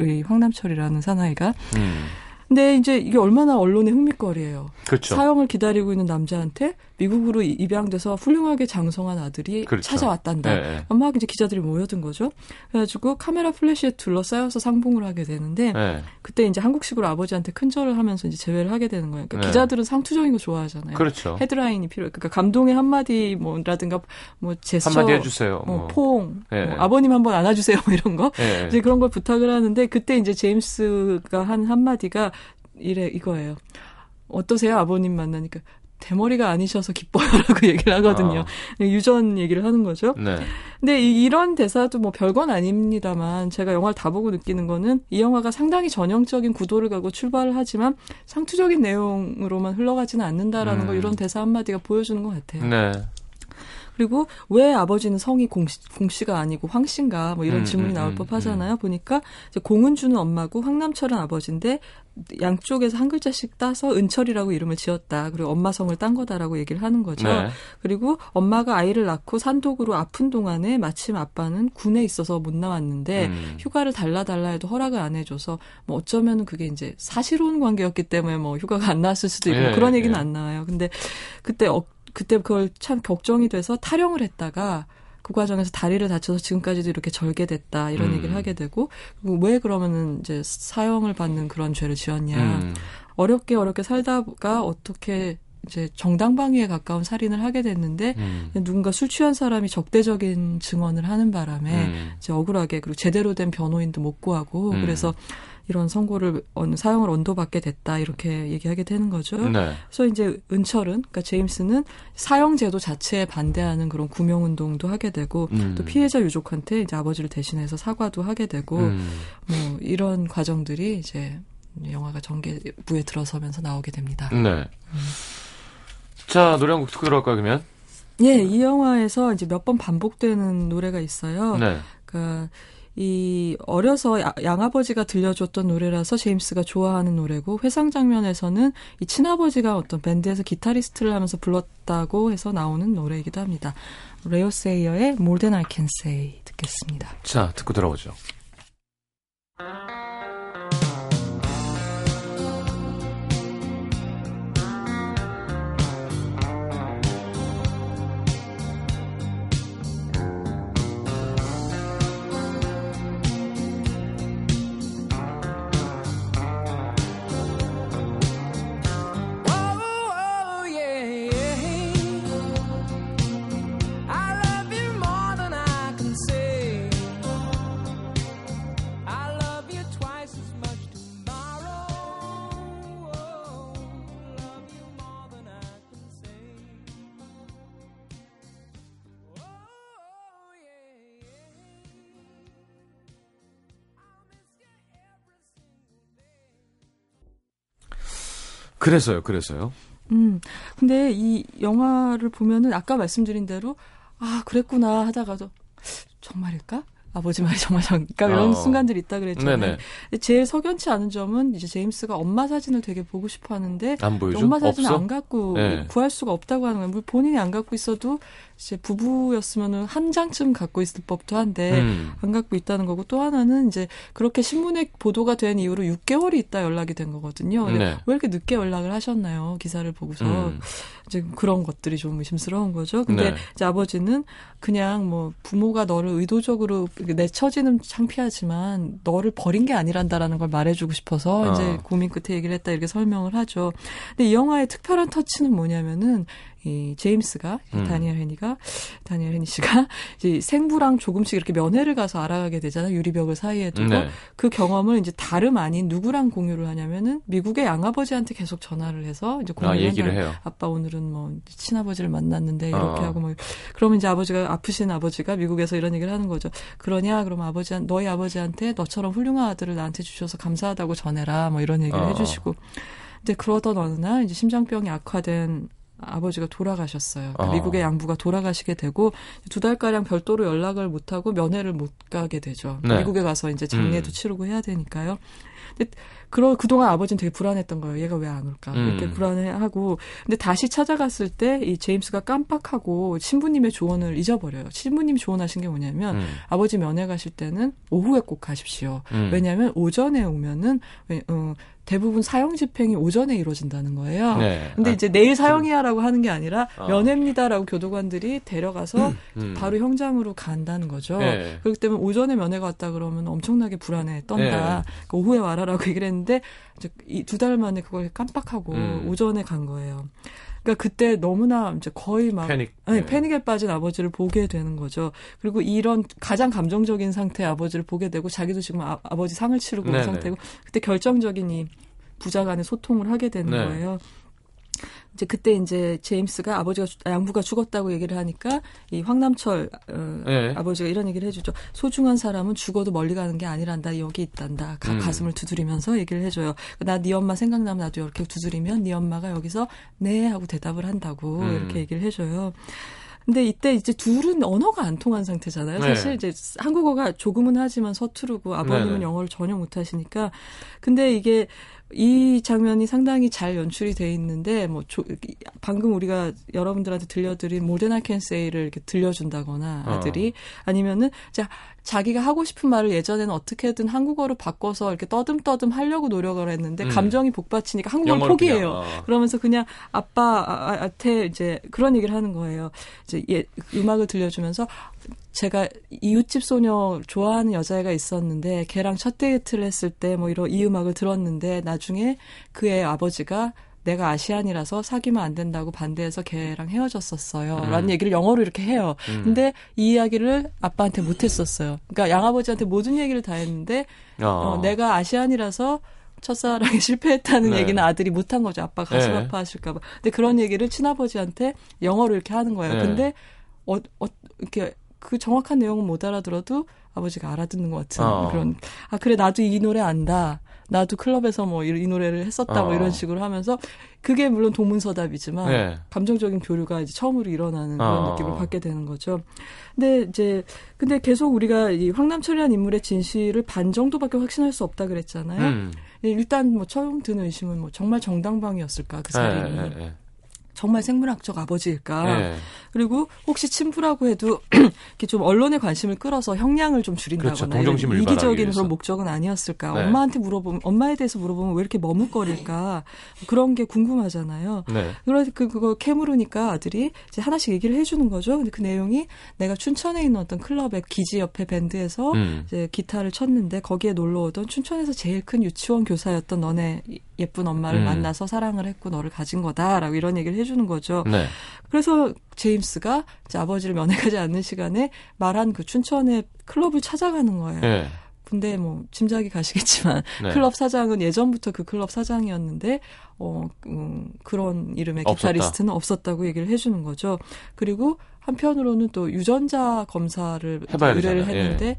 [0.00, 1.54] 이, 이 황남철이라는 사나이가.
[1.76, 2.06] 음.
[2.48, 4.70] 근데 이제 이게 얼마나 언론의 흥미거리예요.
[4.86, 5.14] 그렇죠.
[5.14, 9.90] 사형을 기다리고 있는 남자한테 미국으로 이- 입양돼서 훌륭하게 장성한 아들이 그렇죠.
[9.90, 10.50] 찾아왔단다.
[10.56, 10.94] 예, 예.
[10.94, 12.32] 막 이제 기자들이 모여든 거죠.
[12.70, 16.02] 그래가지고 카메라 플래시에 둘러싸여서 상봉을 하게 되는데 예.
[16.22, 19.26] 그때 이제 한국식으로 아버지한테 큰절을 하면서 이제 제외를 하게 되는 거예요.
[19.28, 19.46] 그러니까 네.
[19.48, 20.96] 기자들은 상투적인 거 좋아하잖아요.
[20.96, 21.36] 그렇죠.
[21.40, 22.10] 헤드라인이 필요해.
[22.10, 24.00] 그러니까 감동의 한마디 뭐라든가
[24.38, 25.62] 뭐 제스처, 한마디 해주세요.
[25.66, 25.86] 뭐 뭐.
[25.88, 26.64] 포옹, 예.
[26.64, 28.32] 뭐 아버님 한번 안아주세요, 뭐 이런 거.
[28.40, 28.66] 예.
[28.68, 32.32] 이제 그런 걸 부탁을 하는데 그때 이제 제임스가 한 한마디가
[32.80, 33.56] 이래 이거예요.
[34.28, 35.60] 어떠세요, 아버님 만나니까
[36.00, 38.44] 대머리가 아니셔서 기뻐요라고 얘기를 하거든요.
[38.80, 40.14] 유전 얘기를 하는 거죠.
[40.16, 40.36] 네.
[40.80, 45.50] 근데 이, 이런 대사도 뭐 별건 아닙니다만 제가 영화를 다 보고 느끼는 거는 이 영화가
[45.50, 50.86] 상당히 전형적인 구도를 가고 출발을 하지만 상투적인 내용으로만 흘러가지는 않는다라는 음.
[50.86, 52.68] 거 이런 대사 한마디가 보여주는 것 같아요.
[52.68, 52.92] 네.
[53.98, 58.14] 그리고 왜 아버지는 성이 공씨, 공씨가 아니고 황씨인가 뭐 이런 음, 질문이 음, 나올 음,
[58.14, 58.76] 법하잖아요.
[58.76, 61.80] 보니까 이제 공은주는 엄마고 황남철은 아버지인데
[62.40, 65.30] 양쪽에서 한 글자씩 따서 은철이라고 이름을 지었다.
[65.30, 67.26] 그리고 엄마 성을 딴 거다라고 얘기를 하는 거죠.
[67.26, 67.48] 네.
[67.80, 73.56] 그리고 엄마가 아이를 낳고 산독으로 아픈 동안에 마침 아빠는 군에 있어서 못 나왔는데 음.
[73.58, 78.56] 휴가를 달라 달라 해도 허락을 안 해줘서 뭐 어쩌면 그게 이제 사실혼 관계였기 때문에 뭐
[78.58, 80.18] 휴가가 안 나왔을 수도 있고 예, 그런 얘기는 예.
[80.18, 80.64] 안 나와요.
[80.66, 80.88] 근데
[81.42, 81.84] 그때 어,
[82.18, 84.86] 그때 그걸 참 걱정이 돼서 타령을 했다가
[85.22, 88.16] 그 과정에서 다리를 다쳐서 지금까지도 이렇게 절개됐다 이런 음.
[88.16, 88.88] 얘기를 하게 되고
[89.22, 92.74] 왜 그러면은 이제 사형을 받는 그런 죄를 지었냐 음.
[93.14, 98.50] 어렵게 어렵게 살다가 어떻게 이제 정당방위에 가까운 살인을 하게 됐는데 음.
[98.52, 102.12] 누군가 술 취한 사람이 적대적인 증언을 하는 바람에 음.
[102.18, 104.80] 이제 억울하게 그리고 제대로 된 변호인도 못 구하고 음.
[104.80, 105.14] 그래서
[105.68, 109.36] 이런 선고를 언- 사형을 언도받게 됐다 이렇게 얘기하게 되는 거죠.
[109.48, 109.74] 네.
[109.88, 115.74] 그래서 이제 은철은 그러니까 제임스는 사형 제도 자체에 반대하는 그런 구명 운동도 하게 되고 음.
[115.76, 119.10] 또 피해자 유족한테 이제 아버지를 대신해서 사과도 하게 되고 음.
[119.46, 121.38] 뭐 이런 과정들이 이제
[121.90, 124.28] 영화가 전개부에 들어서면서 나오게 됩니다.
[124.32, 124.64] 네.
[126.26, 127.62] 자, 노래 한 곡 듣고 들어갈까요, 그러면?
[128.20, 131.56] 예, 이 영화에서 이제 몇 번 반복되는 노래가 있어요.
[131.56, 131.78] 네.
[132.04, 132.48] 그러니까
[133.00, 140.42] 이 어려서 야- 양아버지가 들려줬던 노래라서 제임스가 좋아하는 노래고 회상 장면에서는 이 친아버지가 어떤 밴드에서
[140.42, 143.72] 기타리스트를 하면서 불렀다고 해서 나오는 노래이기도 합니다.
[144.24, 147.14] 레오 세이어의 More Than I Can Say 듣겠습니다.
[147.22, 148.12] 자, 듣고 들어오죠.
[198.88, 199.70] 그래서요, 그래서요.
[200.12, 200.40] 음,
[200.78, 203.76] 근데 이 영화를 보면은 아까 말씀드린 대로
[204.18, 205.50] 아 그랬구나 하다가도
[206.22, 206.84] 정말일까?
[207.18, 208.26] 아버지 말이 정말 정일까?
[208.26, 208.54] 이런 어.
[208.54, 209.76] 순간들이 있다 그랬잖아요.
[210.20, 213.96] 제일 석연치 않은 점은 이제 제임스가 엄마 사진을 되게 보고 싶어 하는데?
[214.00, 214.98] 엄마 사진을 없어?
[214.98, 215.84] 안 갖고 네.
[215.88, 216.90] 구할 수가 없다고 하는 거예요.
[216.90, 218.18] 물 본인이 안 갖고 있어도
[218.58, 222.12] 이제 부부였으면은 한 장쯤 갖고 있을 법도 한데 음.
[222.20, 226.92] 안 갖고 있다는 거고 또 하나는 이제 그렇게 신문에 보도가 된 이후로 6개월이 있다 연락이
[226.92, 227.70] 된 거거든요.
[227.70, 227.96] 네.
[228.06, 229.56] 왜 이렇게 늦게 연락을 하셨나요?
[229.60, 230.60] 기사를 보고서 음.
[231.06, 233.04] 이제 그런 것들이 좀 의심스러운 거죠.
[233.04, 233.36] 근데 네.
[233.54, 234.24] 이제 아버지는
[234.60, 241.42] 그냥 뭐 부모가 너를 의도적으로 내 처지는 창피하지만 너를 버린 게 아니란다라는 걸 말해주고 싶어서
[241.42, 241.52] 어.
[241.52, 243.72] 이제 고민 끝에 얘기를 했다 이렇게 설명을 하죠.
[244.10, 246.26] 근데 이 영화의 특별한 터치는 뭐냐면은
[246.64, 247.84] 이 제임스가 이 음.
[247.84, 248.56] 다니엘 헤니가
[249.04, 249.86] 다니엘 헤니 씨가
[250.18, 252.94] 이제 생부랑 조금씩 이렇게 면회를 가서 알아가게 되잖아요.
[252.94, 254.08] 유리벽을 사이에 두고 네.
[254.36, 259.80] 그 경험을 이제 다름 아닌 누구랑 공유를 하냐면은 미국의 양아버지한테 계속 전화를 해서 이제 공유를
[259.80, 260.32] 아, 얘기를 해요.
[260.42, 263.04] 아빠 오늘은 뭐 친아버지를 만났는데 이렇게 어.
[263.04, 263.34] 하고 뭐
[263.74, 266.50] 그러면 이제 아버지가 아프신 아버지가 미국에서 이런 얘기를 하는 거죠.
[266.78, 267.24] 그러냐?
[267.24, 271.50] 그러면 아버지 너희 아버지한테 너처럼 훌륭한 아들을 나한테 주셔서 감사하다고 전해라.
[271.50, 272.08] 뭐 이런 얘기를 어.
[272.08, 272.54] 해주시고.
[273.18, 275.68] 근데 그러던 어느 날 이제 심장병이 악화된
[276.00, 277.34] 아버지가 돌아가셨어요.
[277.36, 277.52] 그 어.
[277.52, 279.12] 미국의 양부가 돌아가시게 되고
[279.50, 282.78] 두 달가량 별도로 연락을 못하고 면회를 못 가게 되죠.
[282.82, 282.98] 네.
[282.98, 284.12] 미국에 가서 이제 장례도 음.
[284.12, 285.18] 치르고 해야 되니까요.
[285.76, 285.90] 근데
[286.30, 287.98] 그러 그동안 아버지는 되게 불안했던 거예요.
[288.02, 288.72] 얘가 왜 안 올까?
[288.74, 289.10] 이렇게 음.
[289.12, 294.64] 불안해하고 근데 다시 찾아갔을 때 이 제임스가 깜빡하고 신부님의 조언을 잊어버려요.
[294.70, 296.26] 신부님이 조언하신 게 뭐냐면 음.
[296.48, 299.02] 아버지 면회 가실 때는 오후에 꼭 가십시오.
[299.12, 299.30] 음.
[299.32, 301.54] 왜냐하면 오전에 오면은 왜, 어,
[301.88, 304.36] 대부분 사형 집행이 오전에 이루어진다는 거예요.
[304.36, 304.72] 네.
[304.76, 306.86] 근데 아, 이제 내일 사형이야라고 하는 게 아니라 어.
[306.86, 309.54] 면회입니다라고 교도관들이 데려가서 음.
[309.56, 311.16] 바로 형장으로 간다는 거죠.
[311.16, 311.58] 네.
[311.62, 314.44] 그렇기 때문에 오전에 면회 갔다 그러면 엄청나게 불안해 떤다.
[314.44, 314.50] 네.
[314.50, 316.42] 그러니까 오후에 와라라고 얘기를 했는데
[317.24, 319.08] 두달 만에 그걸 깜빡하고 음.
[319.08, 320.10] 오전에 간 거예요.
[320.68, 322.74] 그러니까 그때 너무나 이제 거의 막 패닉.
[322.84, 323.06] 아니, 네.
[323.06, 325.12] 패닉에 빠진 아버지를 보게 되는 거죠.
[325.40, 330.00] 그리고 이런 가장 감정적인 상태의 아버지를 보게 되고 자기도 지금 아, 버지 상을 치르고 있는
[330.00, 330.12] 네네.
[330.12, 331.66] 상태고 그때 결정적인 이
[332.18, 333.64] 부자 간의 소통을 하게 되는 네.
[333.64, 333.98] 거예요.
[335.18, 338.60] 이제 그때 이제 제임스가 아버지가 죽- 양부가 죽었다고 얘기를 하니까
[338.92, 340.54] 이 황남철 어, 네.
[340.54, 341.52] 아버지가 이런 얘기를 해주죠.
[341.72, 343.98] 소중한 사람은 죽어도 멀리 가는 게 아니란다.
[343.98, 344.76] 여기 있단다.
[344.78, 345.00] 가, 음.
[345.00, 346.54] 가슴을 두드리면서 얘기를 해줘요.
[346.78, 349.66] 나 네 엄마 생각나면 나도 이렇게 두드리면 네 엄마가 여기서
[349.98, 351.52] 네 하고 대답을 한다고 음.
[351.52, 352.52] 이렇게 얘기를 해줘요.
[353.24, 355.80] 근데 이때 이제 둘은 언어가 안 통한 상태잖아요.
[355.80, 355.88] 네.
[355.88, 359.02] 사실 이제 한국어가 조금은 하지만 서투르고 아버님은 네네.
[359.02, 360.30] 영어를 전혀 못 하시니까.
[360.80, 361.46] 근데 이게
[361.92, 365.04] 이 장면이 상당히 잘 연출이 돼 있는데 뭐 조-
[365.60, 369.90] 방금 우리가 여러분들한테 들려드린 모던 아켄세이를 이렇게 들려준다거나 어.
[369.92, 370.32] 아들이
[370.64, 371.48] 아니면은 자
[371.88, 376.90] 자기가 하고 싶은 말을 예전에는 어떻게든 한국어로 바꿔서 이렇게 떠듬떠듬 하려고 노력을 했는데 음.
[376.90, 378.56] 감정이 복받치니까 한국어를 포기해요.
[378.56, 379.02] 그냥, 어.
[379.06, 382.70] 그러면서 그냥 아빠한테 이제 그런 얘기를 하는 거예요.
[383.04, 383.42] 이제 예,
[383.74, 384.68] 음악을 들려주면서
[385.32, 385.66] 제가
[386.02, 391.62] 이웃집 소녀 좋아하는 여자애가 있었는데 걔랑 첫 데이트를 했을 때 뭐 이런 이 음악을 들었는데
[391.62, 392.18] 나중에
[392.52, 393.54] 그의 아버지가
[393.88, 397.56] 내가 아시안이라서 사귀면 안 된다고 반대해서 걔랑 헤어졌었어요.
[397.56, 397.70] 음.
[397.70, 398.96] 라는 얘기를 영어로 이렇게 해요.
[399.08, 399.22] 음.
[399.24, 401.78] 근데 이 이야기를 아빠한테 못 했었어요.
[401.88, 403.86] 그러니까 양아버지한테 모든 얘기를 다 했는데
[404.20, 404.26] 어.
[404.26, 405.80] 어, 내가 아시안이라서
[406.20, 407.60] 첫사랑에 실패했다는 네.
[407.60, 408.62] 얘기는 아들이 못한 거죠.
[408.62, 409.16] 아빠 가슴 네.
[409.18, 409.80] 아파하실까봐.
[409.94, 412.74] 근데 그런 얘기를 친아버지한테 영어로 이렇게 하는 거예요.
[412.74, 412.80] 네.
[412.80, 413.12] 근데
[413.64, 414.06] 어, 어,
[414.38, 418.30] 이렇게 그 정확한 내용은 못 알아들어도 아버지가 알아듣는 것 같은 어.
[418.30, 418.56] 그런.
[418.90, 420.40] 아 그래 나도 이 노래 안다.
[420.68, 422.74] 나도 클럽에서 뭐 이 노래를 했었다 뭐 어.
[422.74, 423.58] 이런 식으로 하면서
[424.00, 425.78] 그게 물론 동문서답이지만 네.
[425.90, 428.10] 감정적인 교류가 이제 처음으로 일어나는 그런 어.
[428.12, 429.20] 느낌을 받게 되는 거죠.
[429.74, 430.44] 근데 이제
[430.76, 435.40] 근데 계속 우리가 이 황남철이라는 인물의 진실을 반 정도밖에 확신할 수 없다 그랬잖아요.
[435.40, 435.72] 음.
[436.02, 439.92] 일단 뭐 처음 드는 의심은 뭐 정말 정당방위였을까 그 살인이 네, 네, 네.
[440.58, 442.36] 정말 생물학적 아버지일까 네.
[442.72, 447.94] 그리고 혹시 친부라고 해도 이렇게 좀 언론의 관심을 끌어서 형량을 좀 줄인다거나 그렇죠.
[447.94, 448.50] 이기적인.
[448.50, 449.84] 그런 목적은 아니었을까 네.
[449.84, 452.82] 엄마한테 물어보면 엄마에 대해서 물어보면 왜 이렇게 머뭇거릴까
[453.28, 454.64] 그런 게 궁금하잖아요.
[454.72, 454.90] 네.
[455.04, 458.36] 그래서 그 그거 캐물으니까 아들이 이제 하나씩 얘기를 해주는 거죠.
[458.38, 462.42] 근데 그 내용이 내가 춘천에 있는 어떤 클럽의 기지 옆에 밴드에서 음.
[462.46, 466.82] 이제 기타를 쳤는데 거기에 놀러 오던 춘천에서 제일 큰 유치원 교사였던 너네
[467.18, 467.84] 예쁜 엄마를 음.
[467.84, 471.04] 만나서 사랑을 했고 너를 가진 거다라고 이런 얘기를 해주는 거죠.
[471.06, 471.26] 네.
[471.68, 473.04] 그래서 제임스가
[473.34, 477.60] 아버지를 면회가지 않는 시간에 말한 그 춘천의 클럽을 찾아가는 거예요.
[477.60, 477.86] 네.
[478.24, 480.28] 근데 뭐 짐작이 가시겠지만 네.
[480.30, 482.80] 클럽 사장은 예전부터 그 클럽 사장이었는데
[483.18, 485.32] 어 음, 그런 이름의 없었다.
[485.32, 487.18] 기타리스트는 없었다고 얘기를 해주는 거죠.
[487.54, 491.36] 그리고 한편으로는 또 유전자 검사를 해봐야 의뢰를 되잖아요.
[491.36, 491.42] 예.
[491.42, 491.76] 했는데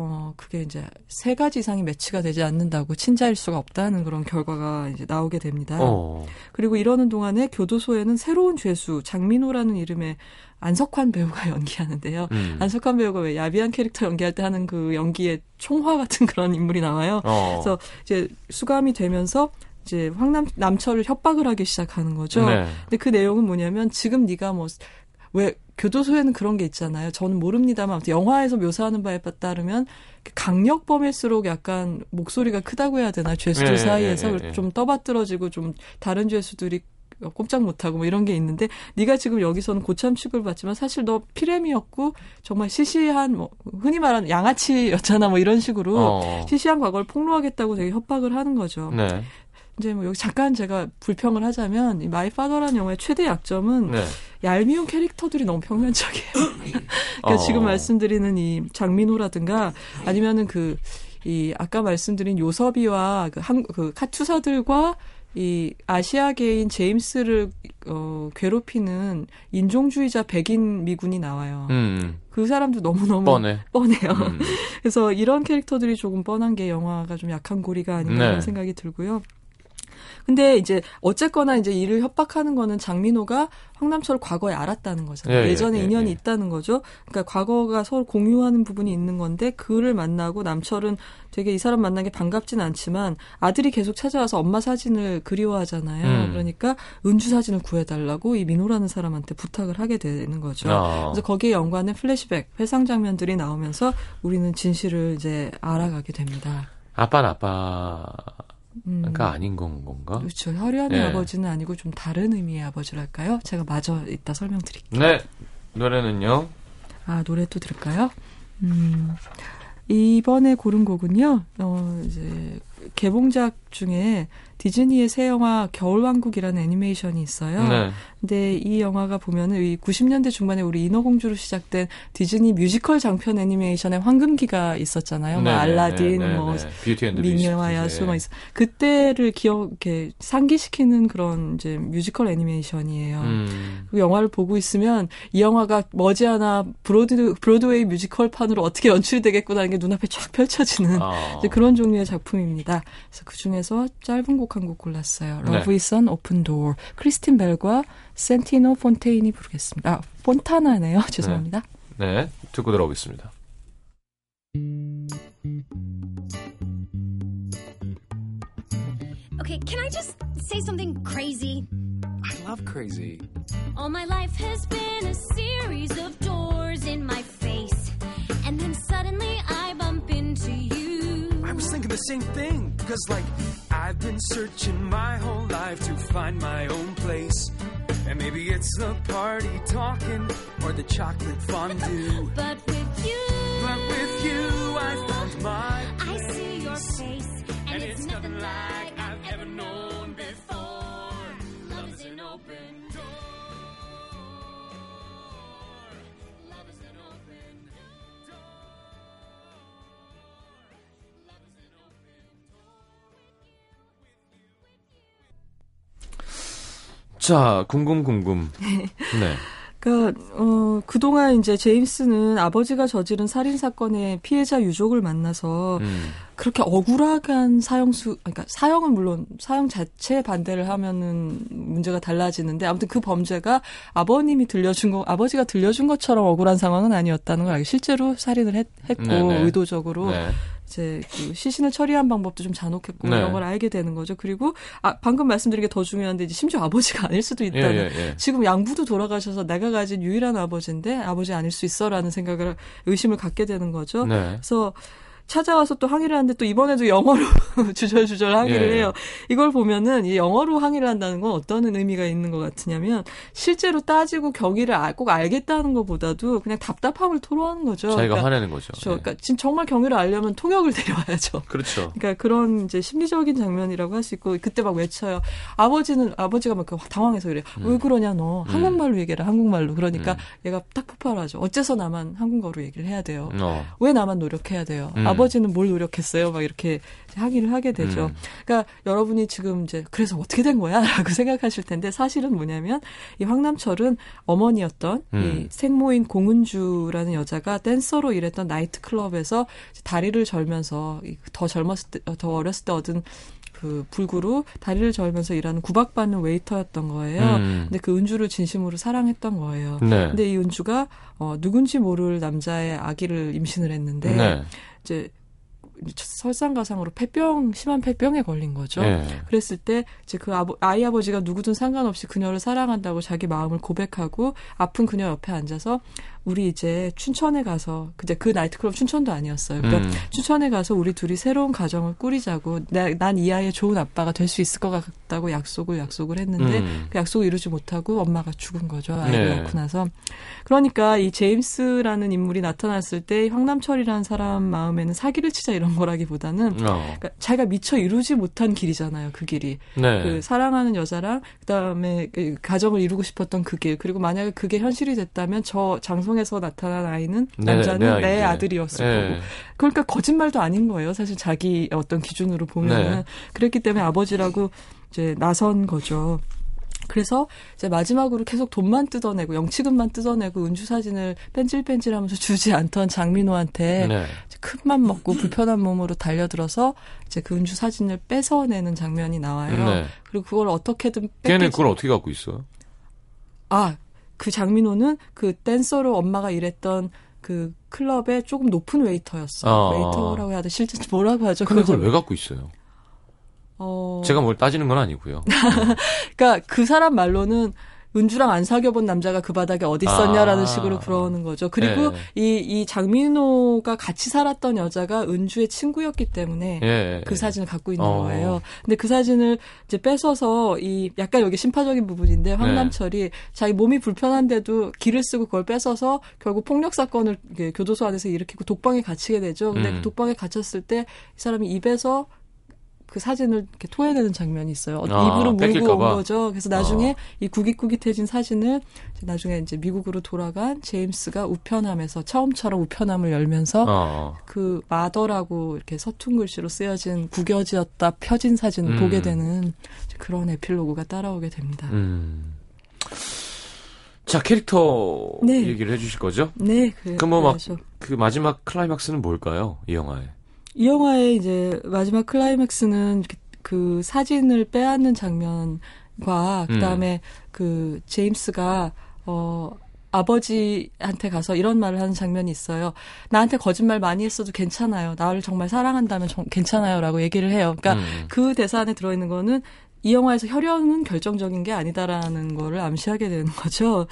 [0.00, 5.04] 어 그게 이제 세 가지 이상이 매치가 되지 않는다고 친자일 수가 없다는 그런 결과가 이제
[5.08, 5.76] 나오게 됩니다.
[5.80, 6.24] 어.
[6.52, 10.16] 그리고 이러는 동안에 교도소에는 새로운 죄수 장민호라는 이름의
[10.60, 12.28] 안석환 배우가 연기하는데요.
[12.30, 12.56] 음.
[12.60, 17.20] 안석환 배우가 왜 야비한 캐릭터 연기할 때 하는 그 연기의 총화 같은 그런 인물이 나와요.
[17.24, 17.54] 어.
[17.54, 19.50] 그래서 이제 수감이 되면서
[19.82, 22.48] 이제 황남 남철을 협박을 하기 시작하는 거죠.
[22.48, 22.66] 네.
[22.84, 27.10] 근데 그 내용은 뭐냐면 지금 네가 뭐왜 교도소에는 그런 게 있잖아요.
[27.10, 29.86] 저는 모릅니다만 아무튼 영화에서 묘사하는 바에 따르면
[30.34, 34.52] 강력범일수록 약간 목소리가 크다고 해야 되나 죄수들 예, 사이에서 예, 예, 예.
[34.52, 36.80] 좀 떠받들어지고 좀 다른 죄수들이
[37.34, 42.14] 꼼짝 못하고 뭐 이런 게 있는데 네가 지금 여기서는 고참 취급을 받지만 사실 너 피라미였고
[42.42, 46.46] 정말 시시한 뭐 흔히 말하는 양아치였잖아 뭐 이런 식으로 어.
[46.48, 48.92] 시시한 과거를 폭로하겠다고 되게 협박을 하는 거죠.
[48.94, 49.24] 네.
[49.78, 54.04] 이제 뭐 여기 잠깐 제가 불평을 하자면 이 마이 파더라는 영화의 최대 약점은 네.
[54.44, 56.32] 얄미운 캐릭터들이 너무 평면적이에요.
[56.58, 56.80] 그러니까
[57.22, 57.36] 어.
[57.36, 59.72] 지금 말씀드리는 이 장민호라든가
[60.04, 60.76] 아니면은 그
[61.24, 64.96] 이 아까 말씀드린 요섭이와 그, 한, 그 카투사들과
[65.34, 67.50] 이 아시아계인 제임스를
[67.86, 71.66] 어, 괴롭히는 인종주의자 백인 미군이 나와요.
[71.70, 72.18] 음.
[72.30, 73.58] 그 사람도 너무너무 뻔해.
[73.72, 74.10] 뻔해요.
[74.10, 74.38] 음.
[74.80, 78.24] 그래서 이런 캐릭터들이 조금 뻔한 게 영화가 좀 약한 고리가 아닌가 네.
[78.26, 79.22] 하는 생각이 들고요.
[80.26, 85.40] 근데 이제 어쨌거나 이제 이를 협박하는 거는 장민호가 황남철을 과거에 알았다는 거잖아요.
[85.40, 86.12] 예, 예, 예, 전에 예, 인연이 예.
[86.12, 86.82] 있다는 거죠.
[87.06, 90.96] 그러니까 과거가 서로 공유하는 부분이 있는 건데 그를 만나고 남철은
[91.30, 96.06] 되게 이 사람 만난 게 반갑진 않지만 아들이 계속 찾아와서 엄마 사진을 그리워하잖아요.
[96.06, 96.30] 음.
[96.32, 100.70] 그러니까 은주 사진을 구해달라고 이 민호라는 사람한테 부탁을 하게 되는 거죠.
[100.70, 101.10] 어.
[101.12, 103.92] 그래서 거기에 연관된 플래시백, 회상 장면들이 나오면서
[104.22, 106.68] 우리는 진실을 이제 알아가게 됩니다.
[106.94, 108.06] 아빠는 아빠가
[108.86, 110.18] 음, 아닌 건 건가?
[110.18, 110.52] 그렇죠.
[110.52, 111.04] 혈연의 예.
[111.04, 113.40] 아버지는 아니고 좀 다른 의미의 아버지랄까요?
[113.44, 115.00] 제가 마저 이따 설명드릴게요.
[115.00, 115.20] 네.
[115.74, 116.48] 노래는요?
[117.06, 118.10] 아, 노래 또 들을까요?
[118.62, 119.14] 음,
[119.88, 122.60] 이번에 고른 곡은요, 어, 이제,
[122.94, 124.28] 개봉작 중에
[124.58, 127.66] 디즈니의 새 영화 겨울왕국이라는 애니메이션이 있어요.
[127.68, 127.90] 네.
[128.20, 134.76] 근데 이 영화가 보면은 이 90년대 중반에 우리 인어공주로 시작된 디즈니 뮤지컬 장편 애니메이션의 황금기가
[134.76, 135.36] 있었잖아요.
[135.36, 136.68] 뭐 네, 네, 알라딘, 네, 네, 뭐 네.
[136.84, 137.74] Beauty and 미녀와.
[137.74, 138.06] 야수 네.
[138.06, 138.28] 막 있어.
[138.52, 143.20] 그때를 기억 이렇게 상기시키는 그런 이제 뮤지컬 애니메이션이에요.
[143.20, 143.86] 음.
[143.90, 149.78] 그 영화를 보고 있으면 이 영화가 머지않아 브로드, 브로드웨이 뮤지컬 판으로 어떻게 연출이 되겠구나는 게
[149.78, 151.36] 눈앞에 쫙 펼쳐지는 아.
[151.38, 152.82] 이제 그런 종류의 작품입니다.
[153.08, 155.42] 그래서 그 중에서 짧은 곡한 곡 골랐어요.
[155.44, 155.50] 네.
[155.52, 156.74] Love is an Open Door.
[156.96, 157.84] 크리스틴 벨과
[158.14, 159.90] 센티노 폰테인이 부르겠습니다.
[159.90, 161.02] 아, 폰타나네요.
[161.10, 161.62] 죄송합니다.
[161.98, 162.30] 네.
[162.52, 163.30] 듣고 들어오겠습니다.
[169.40, 171.66] Okay, can I just say something crazy?
[172.24, 173.20] I love crazy.
[173.76, 177.92] All my life has been a series of doors in my face.
[178.44, 180.77] And then suddenly I bump into you.
[181.48, 182.74] I was thinking the same thing.
[182.86, 183.24] Cause, like,
[183.70, 187.50] I've been searching my whole life to find my own place.
[188.06, 190.28] And maybe it's the party talking
[190.62, 192.30] or the chocolate fondue.
[192.36, 193.26] But with you,
[193.62, 197.42] But with you, I found my I see your face.
[197.48, 198.67] And, And it's, nothing like
[217.28, 218.50] 자, 궁금 궁금.
[219.20, 219.34] 네.
[219.80, 226.08] 그러니까 어 그동안 이제 제임스는 아버지가 저지른 살인 사건의 피해자 유족을 만나서 음.
[226.36, 233.60] 그렇게 억울한 사형수 그러니까 사형은 물론 사형 자체 반대를 하면은 문제가 달라지는데 아무튼 그 범죄가
[233.92, 239.02] 아버님이 들려준 거 아버지가 들려준 것처럼 억울한 상황은 아니었다는 걸 알고 실제로 살인을 했, 고
[239.02, 239.42] 네네.
[239.42, 240.30] 의도적으로 네.
[240.68, 243.16] 이제 그 시신을 처리한 방법도 좀 잔혹했고 네.
[243.16, 244.14] 이런 걸 알게 되는 거죠.
[244.14, 248.08] 그리고 아 방금 말씀드린 게 더 중요한데 이제 심지어 아버지가 아닐 수도 예, 있다는 예,
[248.08, 248.14] 예.
[248.16, 253.70] 지금 양부도 돌아가셔서 내가 가진 유일한 아버지인데 아버지 아닐 수 있어라는 생각을 의심을 갖게 되는
[253.72, 254.06] 거죠.
[254.06, 254.30] 네.
[254.32, 254.72] 그래서
[255.28, 257.20] 찾아와서 또 항의를 하는데 또 이번에도 영어로
[257.74, 258.76] 주절주절 항의를 예.
[258.78, 258.92] 해요.
[259.28, 264.74] 이걸 보면은 이 영어로 항의를 한다는 건 어떤 의미가 있는 것 같으냐면 실제로 따지고 경위를
[264.74, 267.88] 알- 꼭 알겠다는 것보다도 그냥 답답함을 토로하는 거죠.
[267.90, 268.72] 자기가 그러니까, 화내는 거죠.
[268.72, 268.90] 그렇죠.
[268.90, 269.00] 네.
[269.02, 271.42] 그러니까 진 정말 경위를 알려면 통역을 데려와야죠.
[271.46, 271.92] 그렇죠.
[271.94, 275.20] 그러니까 그런 이제 심리적인 장면이라고 할 수 있고 그때 막 외쳐요.
[275.56, 277.42] 아버지는 아버지가 막 당황해서 그래.
[277.62, 278.48] 왜 그러냐 너 음.
[278.48, 279.74] 한국말로 얘기해라 한국말로.
[279.74, 280.16] 그러니까 음.
[280.46, 281.38] 얘가 딱 폭발하죠.
[281.40, 283.28] 어째서 나만 한국어로 얘기를 해야 돼요.
[283.38, 283.66] 어.
[283.80, 284.90] 왜 나만 노력해야 돼요?
[284.96, 285.06] 음.
[285.18, 286.32] 아버지는 뭘 노력했어요?
[286.32, 286.80] 막 이렇게
[287.14, 288.06] 항의를 하게 되죠.
[288.06, 288.14] 음.
[288.44, 290.80] 그러니까 여러분이 지금 이제 그래서 어떻게 된 거야?
[290.98, 292.80] 라고 생각하실 텐데 사실은 뭐냐면
[293.18, 295.46] 이 황남철은 어머니였던 이 음.
[295.50, 302.64] 생모인 공은주라는 여자가 댄서로 일했던 나이트 클럽에서 이제 다리를 절면서 이더 젊었을 때, 더 어렸을
[302.64, 303.02] 때 얻은
[303.60, 307.22] 그 불구로 다리를 절면서 일하는 구박받는 웨이터였던 거예요.
[307.22, 307.66] 음.
[307.68, 309.78] 근데 그 은주를 진심으로 사랑했던 거예요.
[309.82, 310.08] 네.
[310.08, 310.86] 근데 이 은주가
[311.18, 314.42] 어 누군지 모를 남자의 아기를 임신을 했는데 네.
[314.82, 315.10] 이제
[315.96, 318.82] 설상가상으로 폐병 심한 폐병에 걸린 거죠.
[318.82, 319.04] 예.
[319.26, 324.86] 그랬을 때 이제 그 아버, 아이 아버지가 누구든 상관없이 그녀를 사랑한다고 자기 마음을 고백하고 아픈
[324.86, 325.80] 그녀 옆에 앉아서
[326.28, 329.62] 우리 이제 춘천에 가서 그제 그 나이트클럽 춘천도 아니었어요.
[329.62, 329.92] 그러니까 음.
[330.10, 334.60] 춘천에 가서 우리 둘이 새로운 가정을 꾸리자고 난 이 아이의 좋은 아빠가 될 수 있을
[334.60, 336.86] 것 같다고 약속을 약속을 했는데 음.
[336.90, 338.92] 그 약속을 이루지 못하고 엄마가 죽은 거죠.
[338.94, 339.36] 아이를 네.
[339.36, 339.86] 낳고 나서.
[340.44, 346.82] 그러니까 이 제임스라는 인물이 나타났을 때 황남철이라는 사람 마음에는 사기를 치자 이런 거라기보다는 어.
[346.98, 349.10] 그러니까 자기가 미처 이루지 못한 길이잖아요.
[349.14, 349.58] 그 길이.
[349.74, 350.02] 네.
[350.02, 353.78] 그 사랑하는 여자랑 그다음에 그 가정을 이루고 싶었던 그 길.
[353.78, 358.22] 그리고 만약에 그게 현실이 됐다면 저 장성 에서 나타난 아이는 네, 남자는 네, 내 아이인데.
[358.24, 359.08] 아들이었을 예.
[359.10, 359.22] 거고.
[359.56, 360.92] 그러니까 거짓말도 아닌 거예요.
[360.92, 363.04] 사실 자기 어떤 기준으로 보면은 네.
[363.34, 364.50] 그랬기 때문에 아버지라고
[364.90, 366.20] 이제 나선 거죠.
[366.86, 374.06] 그래서 이제 마지막으로 계속 돈만 뜯어내고 영치금만 뜯어내고 은주 사진을 뺀질뺀질하면서 주지 않던 장민호한테 네.
[374.40, 376.74] 큰맘 먹고 불편한 몸으로 달려들어서
[377.06, 379.64] 이제 그 은주 사진을 뺏어내는 장면이 나와요.
[379.66, 379.84] 네.
[380.04, 382.44] 그리고 그걸 어떻게든 걔는 뺏기지- 그걸 어떻게 갖고 있어요?
[383.50, 383.76] 아,
[384.18, 386.90] 그 장민호는 그 댄서로 엄마가 일했던
[387.22, 389.50] 그 클럽의 조금 높은 웨이터였어요.
[389.50, 389.70] 아.
[389.70, 390.48] 웨이터라고 해야 돼.
[390.50, 391.44] 실제 뭐라고 하죠?
[391.46, 392.50] 그걸 그걸 왜 갖고 있어요?
[393.58, 395.24] 어, 제가 뭘 따지는 건 아니고요.
[396.16, 397.54] 그러니까 그 사람 말로는
[397.96, 400.46] 은주랑 안 사귀어본 남자가 그 바닥에 어디 있었냐라는 아.
[400.46, 401.48] 식으로 그러는 거죠.
[401.48, 401.98] 그리고 네.
[402.14, 407.02] 이, 이 장민호가 같이 살았던 여자가 은주의 친구였기 때문에 예.
[407.06, 408.02] 그 사진을 갖고 있는 어.
[408.02, 408.42] 거예요.
[408.64, 413.10] 근데 그 사진을 이제 뺏어서 이 약간 여기 심파적인 부분인데 황남철이 네.
[413.32, 417.16] 자기 몸이 불편한데도 기를 쓰고 그걸 뺏어서 결국 폭력 사건을
[417.54, 419.52] 교도소 안에서 일으키고 독방에 갇히게 되죠.
[419.52, 419.74] 근데 음.
[419.76, 422.06] 그 독방에 갇혔을 때 이 사람이 입에서
[422.88, 424.78] 그 사진을 이렇게 토해내는 장면이 있어요.
[424.88, 425.94] 아, 입으로 물고 온 봐?
[425.94, 426.30] 거죠.
[426.30, 426.94] 그래서 나중에 어.
[427.20, 428.62] 이 구깃구깃해진 사진을
[428.96, 434.16] 이제 나중에 이제 미국으로 돌아간 제임스가 우편함에서 처음처럼 우편함을 열면서 어.
[434.24, 438.80] 그 마더라고 이렇게 서툰 글씨로 쓰여진 구겨지었다 펴진 사진을 음.
[438.80, 439.52] 보게 되는
[439.98, 441.68] 그런 에필로그가 따라오게 됩니다.
[441.70, 442.34] 음.
[444.06, 445.46] 자, 캐릭터 네.
[445.46, 446.32] 얘기를 해주실 거죠?
[446.36, 449.58] 네, 그래, 그럼 뭐 막- 그래서 그 마지막 클라이막스는 뭘까요?
[449.66, 450.08] 이 영화에.
[450.58, 453.04] 이 영화의 이제 마지막 클라이맥스는
[453.42, 456.54] 그 사진을 빼앗는 장면과 음.
[456.54, 458.72] 그다음에 그 제임스가
[459.06, 459.50] 어
[459.92, 462.72] 아버지한테 가서 이런 말을 하는 장면이 있어요.
[463.08, 464.96] 나한테 거짓말 많이 했어도 괜찮아요.
[464.98, 467.54] 나를 정말 사랑한다면 정- 괜찮아요라고 얘기를 해요.
[467.56, 468.04] 그러니까 음.
[468.08, 469.40] 그 대사 안에 들어 있는 거는
[469.84, 473.86] 이 영화에서 혈연은 결정적인 게 아니다라는 거를 암시하게 되는 거죠.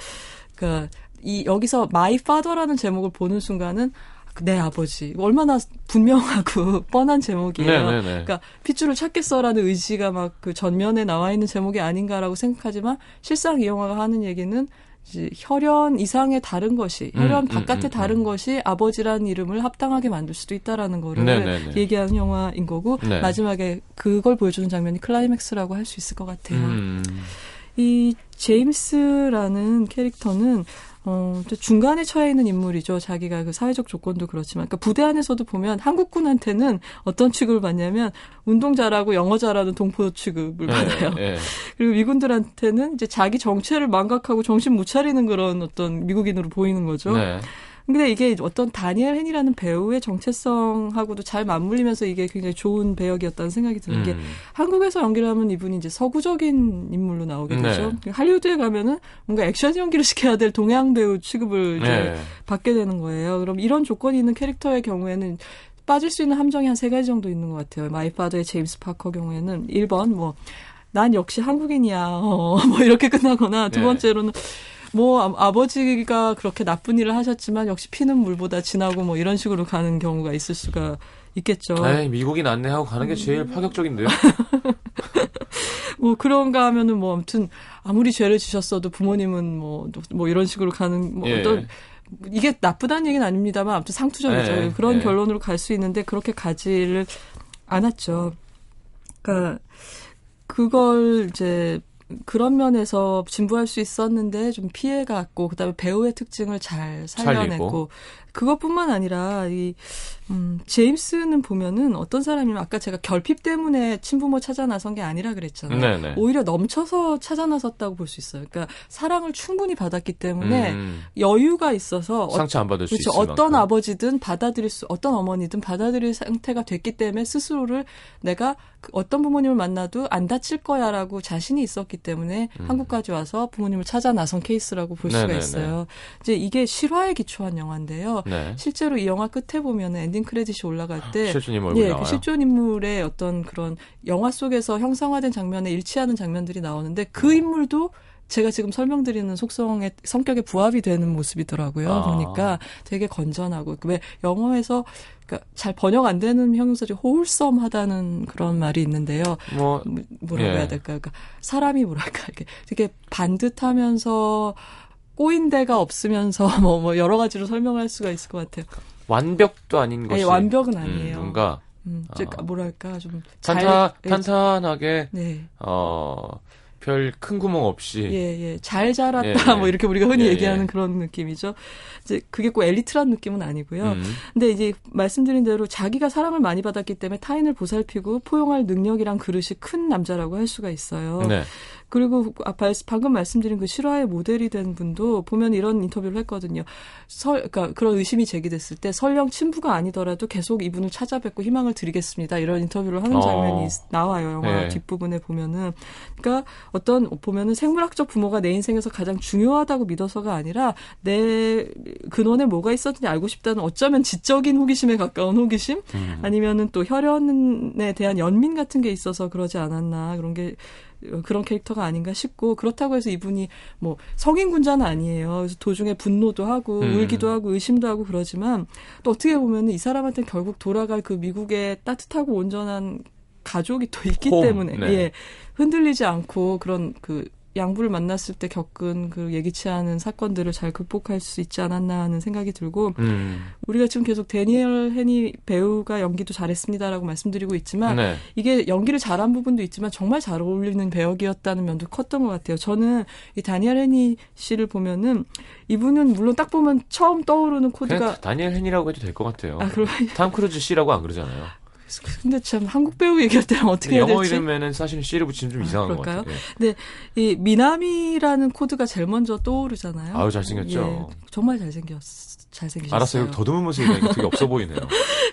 [0.55, 0.89] 그러니까
[1.23, 3.93] 이 여기서 마이 파더라는 제목을 보는 순간은
[4.43, 7.69] 내 아버지 얼마나 분명하고 뻔한 제목이에요.
[7.71, 8.01] 네네네.
[8.03, 13.99] 그러니까 핏줄을 찾겠어라는 의지가 막 그 전면에 나와 있는 제목이 아닌가라고 생각하지만 실상 이 영화가
[13.99, 14.67] 하는 얘기는
[15.07, 18.23] 이제 혈연 이상의 다른 것이 혈연 음, 바깥의 음, 음, 다른 음.
[18.23, 21.75] 것이 아버지라는 이름을 합당하게 만들 수도 있다라는 거를 네네네.
[21.77, 23.19] 얘기하는 영화인 거고 네.
[23.21, 26.59] 마지막에 그걸 보여주는 장면이 클라이맥스라고 할 수 있을 것 같아요.
[26.59, 27.03] 음.
[27.77, 30.65] 이 제임스라는 캐릭터는
[31.09, 32.99] 어, 또 중간에 처해 있는 인물이죠.
[32.99, 34.67] 자기가 그 사회적 조건도 그렇지만.
[34.67, 38.11] 그러니까 부대 안에서도 보면 한국군한테는 어떤 취급을 받냐면
[38.43, 41.13] 운동 잘하고 영어 잘하는 동포 취급을 받아요.
[41.17, 41.37] 예, 예.
[41.77, 47.15] 그리고 미군들한테는 이제 자기 정체를 망각하고 정신 못 차리는 그런 어떤 미국인으로 보이는 거죠.
[47.15, 47.39] 네.
[47.87, 54.03] 근데 이게 어떤 다니엘 헨이라는 배우의 정체성하고도 잘 맞물리면서 이게 굉장히 좋은 배역이었다는 생각이 드는
[54.03, 54.19] 게 음.
[54.53, 57.61] 한국에서 연기를 하면 이분이 이제 서구적인 인물로 나오게 네.
[57.61, 57.93] 되죠.
[58.11, 62.15] 할리우드에 가면은 뭔가 액션 연기를 시켜야 될 동양 배우 취급을 이제 네.
[62.45, 63.39] 받게 되는 거예요.
[63.39, 65.37] 그럼 이런 조건이 있는 캐릭터의 경우에는
[65.85, 67.89] 빠질 수 있는 함정이 한 세 가지 정도 있는 것 같아요.
[67.89, 70.35] 마이파더의 제임스 파커 경우에는 1번 뭐
[70.91, 72.07] 난 역시 한국인이야.
[72.07, 73.85] 어, 뭐 이렇게 끝나거나 두 네.
[73.85, 74.31] 번째로는
[74.97, 79.99] 뭐 아, 버지가 그렇게 나쁜 일을 하셨지만 역시 피는 물보다 진하고 뭐 이런 식으로 가는
[79.99, 80.97] 경우가 있을 수가
[81.35, 81.75] 있겠죠.
[81.85, 83.51] 에이, 미국인 안내하고 가는 게 제일 음.
[83.51, 84.07] 파격적인데요.
[85.99, 87.47] 뭐 그런가 하면은 뭐 아무튼
[87.83, 91.39] 아무리 죄를 지셨어도 부모님은 뭐뭐 이런 식으로 가는 뭐 예.
[91.39, 91.67] 어떤
[92.31, 94.51] 이게 나쁘다는 얘기는 아닙니다만 아무튼 상투적이죠.
[94.51, 94.99] 예, 그런 예.
[95.01, 97.05] 결론으로 갈 수 있는데 그렇게 가지를
[97.67, 98.33] 않았죠.
[99.21, 99.59] 그러니까
[100.47, 101.81] 그걸 이제
[102.25, 107.89] 그런 면에서 진부할 수 있었는데 좀 피해갔고 그다음에 배우의 특징을 잘 살려냈고 살리고.
[108.31, 109.73] 그것뿐만 아니라 이
[110.29, 115.79] 음, 제임스는 보면은 어떤 사람이면 아까 제가 결핍 때문에 친부모 찾아 나선 게 아니라 그랬잖아요.
[115.79, 116.13] 네네.
[116.17, 118.43] 오히려 넘쳐서 찾아 나섰다고 볼 수 있어요.
[118.49, 121.03] 그러니까 사랑을 충분히 받았기 때문에 음.
[121.17, 123.11] 여유가 있어서 어, 상처 안 받을 수 그렇죠.
[123.19, 123.55] 어떤 만큼.
[123.55, 127.85] 아버지든 받아들일 수, 어떤 어머니든 받아들일 상태가 됐기 때문에 스스로를
[128.21, 134.13] 내가 그 어떤 부모님을 만나도 안 다칠 거야라고 자신이 있었기 때문에 한국까지 와서 부모님을 찾아
[134.13, 135.27] 나선 케이스라고 볼 수가 음.
[135.27, 135.39] 네네네.
[135.39, 135.87] 있어요.
[136.21, 138.23] 이제 이게 실화에 기초한 영화인데요.
[138.25, 138.53] 네.
[138.57, 142.03] 실제로 이 영화 끝에 보면 엔딩 크레딧이 올라갈 때 실존 인물 예, 나와요.
[142.03, 147.91] 그 실존 인물의 어떤 그런 영화 속에서 형상화된 장면에 일치하는 장면들이 나오는데 그 인물도
[148.27, 151.91] 제가 지금 설명드리는 속성의 성격에 부합이 되는 모습이더라고요.
[151.91, 152.01] 아.
[152.11, 154.83] 보니까 되게 건전하고 왜 영어에서
[155.25, 159.23] 그러니까 잘 번역 안 되는 형용사지 호울썸하다는 그런 말이 있는데요.
[159.55, 160.53] 뭐 뭐- 뭐라고 예.
[160.57, 160.99] 해야 될까요?
[160.99, 161.11] 그러니까
[161.41, 164.55] 사람이 뭐랄까 이렇게 되게 반듯하면서
[165.15, 168.65] 꼬인 데가 없으면서 뭐, 뭐 여러 가지로 설명할 수가 있을 것 같아요.
[169.07, 171.17] 완벽도 아닌 것이 아니, 완벽은 음, 아니에요.
[171.17, 172.13] 뭔가 음, 아.
[172.17, 175.45] 즉 뭐랄까 좀 탄탄 잘- 예, 탄탄하게 네.
[175.59, 176.27] 어.
[176.87, 178.57] 별 큰 구멍 없이 예, 예.
[178.61, 179.27] 잘 자랐다.
[179.27, 179.55] 예, 예.
[179.55, 180.65] 뭐 이렇게 우리가 흔히 예, 얘기하는 예.
[180.67, 181.53] 그런 느낌이죠.
[182.03, 183.83] 이제 그게 꼭 엘리트란 느낌은 아니고요.
[183.83, 184.03] 음.
[184.33, 189.89] 근데 이제 말씀드린 대로 자기가 사랑을 많이 받았기 때문에 타인을 보살피고 포용할 능력이란 그릇이 큰
[189.89, 191.23] 남자라고 할 수가 있어요.
[191.27, 191.43] 네.
[191.89, 196.63] 그리고 아, 발- 방금 말씀드린 그 실화의 모델이 된 분도 보면 이런 인터뷰를 했거든요.
[197.07, 202.39] 설, 그러니까 그런 의심이 제기됐을 때 설령 친부가 아니더라도 계속 이분을 찾아뵙고 희망을 드리겠습니다.
[202.39, 203.21] 이런 인터뷰를 하는 어.
[203.21, 204.31] 장면이 있- 나와요.
[204.33, 204.67] 영화 네.
[204.67, 205.71] 뒷부분에 보면은.
[206.19, 211.67] 그러니까 어떤 보면은 생물학적 부모가 내 인생에서 가장 중요하다고 믿어서가 아니라 내
[212.09, 216.19] 근원에 뭐가 있었는지 알고 싶다는 어쩌면 지적인 호기심에 가까운 호기심 음.
[216.21, 220.55] 아니면은 또 혈연에 대한 연민 같은 게 있어서 그러지 않았나 그런 게 어,
[221.23, 225.37] 그런 캐릭터가 아닌가 싶고 그렇다고 해서 이분이 뭐 성인 군자는 아니에요.
[225.37, 226.97] 그래서 도중에 분노도 하고 음.
[226.97, 228.67] 울기도 하고 의심도 하고 그러지만
[229.03, 233.03] 또 어떻게 보면은 이 사람한테 결국 돌아갈 그 미국의 따뜻하고 온전한
[233.43, 234.93] 가족이 또 있기 홈, 때문에 네.
[234.93, 235.11] 예
[235.53, 237.25] 흔들리지 않고 그런 그
[237.57, 242.51] 양부를 만났을 때 겪은 그 예기치 않은 사건들을 잘 극복할 수 있지 않았나 하는 생각이
[242.53, 243.45] 들고 음.
[243.67, 248.15] 우리가 지금 계속 데니엘 헤니 배우가 연기도 잘했습니다라고 말씀드리고 있지만 네.
[248.35, 252.57] 이게 연기를 잘한 부분도 있지만 정말 잘 어울리는 배역이었다는 면도 컸던 것 같아요.
[252.57, 253.03] 저는
[253.35, 255.25] 이 다니엘 헤니 씨를 보면은
[255.67, 259.57] 이분은 물론 딱 보면 처음 떠오르는 코드가 다니엘 헨이라고 해도 될 것 같아요.
[259.59, 261.45] 아 그럼 탐 크루즈 씨라고 안 그러잖아요.
[262.21, 265.61] 근데 참 한국 배우 얘기할 때는 어떻게 해야 영어 될지 이름에는 사실은 씨를 붙이면 좀
[265.61, 266.17] 아, 이상한 그럴까요?
[266.17, 266.35] 것 같아요.
[266.35, 266.53] 예.
[266.57, 266.75] 근데
[267.15, 270.17] 이 미남이라는 코드가 제일 먼저 떠오르잖아요.
[270.17, 271.09] 아유, 잘생겼죠.
[271.09, 272.01] 예, 정말 잘생겼
[272.51, 272.95] 잘생기셨어요.
[272.95, 273.31] 알았어요.
[273.31, 274.79] 더듬으면서 얘기하니까 되게 없어 보이네요.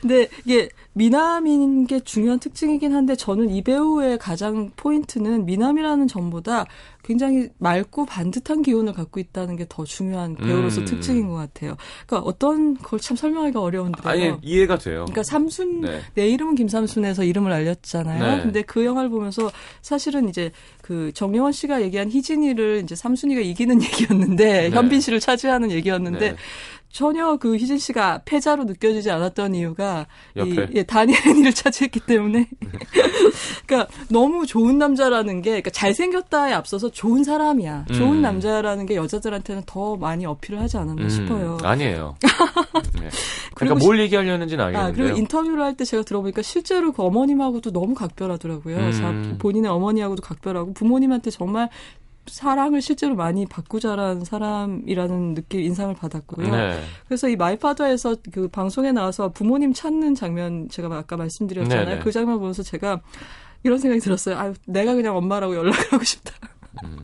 [0.00, 6.66] 근데 이게 미남인 게 중요한 특징이긴 한데 저는 이 배우의 가장 포인트는 미남이라는 점보다
[7.04, 10.84] 굉장히 맑고 반듯한 기운을 갖고 있다는 게 더 중요한 배우로서 음.
[10.86, 11.76] 특징인 것 같아요.
[12.06, 14.08] 그러니까 어떤 걸 참 설명하기가 어려운데요.
[14.08, 15.04] 아니 이해가 돼요.
[15.04, 16.00] 그러니까 삼순 네.
[16.14, 18.36] 내 이름은 김삼순에서 이름을 알렸잖아요.
[18.36, 18.42] 네.
[18.42, 19.50] 근데 그 영화를 보면서
[19.82, 20.50] 사실은 이제
[20.82, 24.70] 그 정영원 씨가 얘기한 희진이를 이제 삼순이가 이기는 얘기였는데 네.
[24.70, 26.36] 현빈 씨를 차지하는 얘기였는데 네.
[26.90, 30.68] 전혀 그 희진 씨가 패자로 느껴지지 않았던 이유가 이 옆에.
[30.74, 32.48] 예, 다니엘을 차지했기 때문에
[33.66, 37.86] 그러니까 너무 좋은 남자라는 게 그러니까 잘생겼다에 앞서서 좋은 사람이야.
[37.92, 38.22] 좋은 음.
[38.22, 41.58] 남자라는 게 여자들한테는 더 많이 어필을 하지 않았나 음, 싶어요.
[41.62, 42.14] 아니에요.
[43.00, 43.08] 네.
[43.54, 45.04] 그러니까 뭘 얘기하려는지는 아, 알겠는데요.
[45.04, 48.76] 그리고 인터뷰를 할 때 제가 들어보니까 실제로 그 어머님하고도 너무 각별하더라고요.
[48.76, 48.92] 음.
[48.92, 51.68] 자, 본인의 어머니하고도 각별하고 부모님한테 정말
[52.26, 56.48] 사랑을 실제로 많이 받고 자란 사람이라는 느낌 인상을 받았고요.
[56.48, 56.80] 네.
[57.08, 61.86] 그래서 이 마이파더에서 그 방송에 나와서 부모님 찾는 장면 제가 아까 말씀드렸잖아요.
[61.86, 61.98] 네네.
[62.02, 63.00] 그 장면 보면서 제가
[63.64, 64.36] 이런 생각이 들었어요.
[64.38, 66.32] 아, 내가 그냥 엄마라고 연락하고 싶다.
[66.82, 66.98] 음.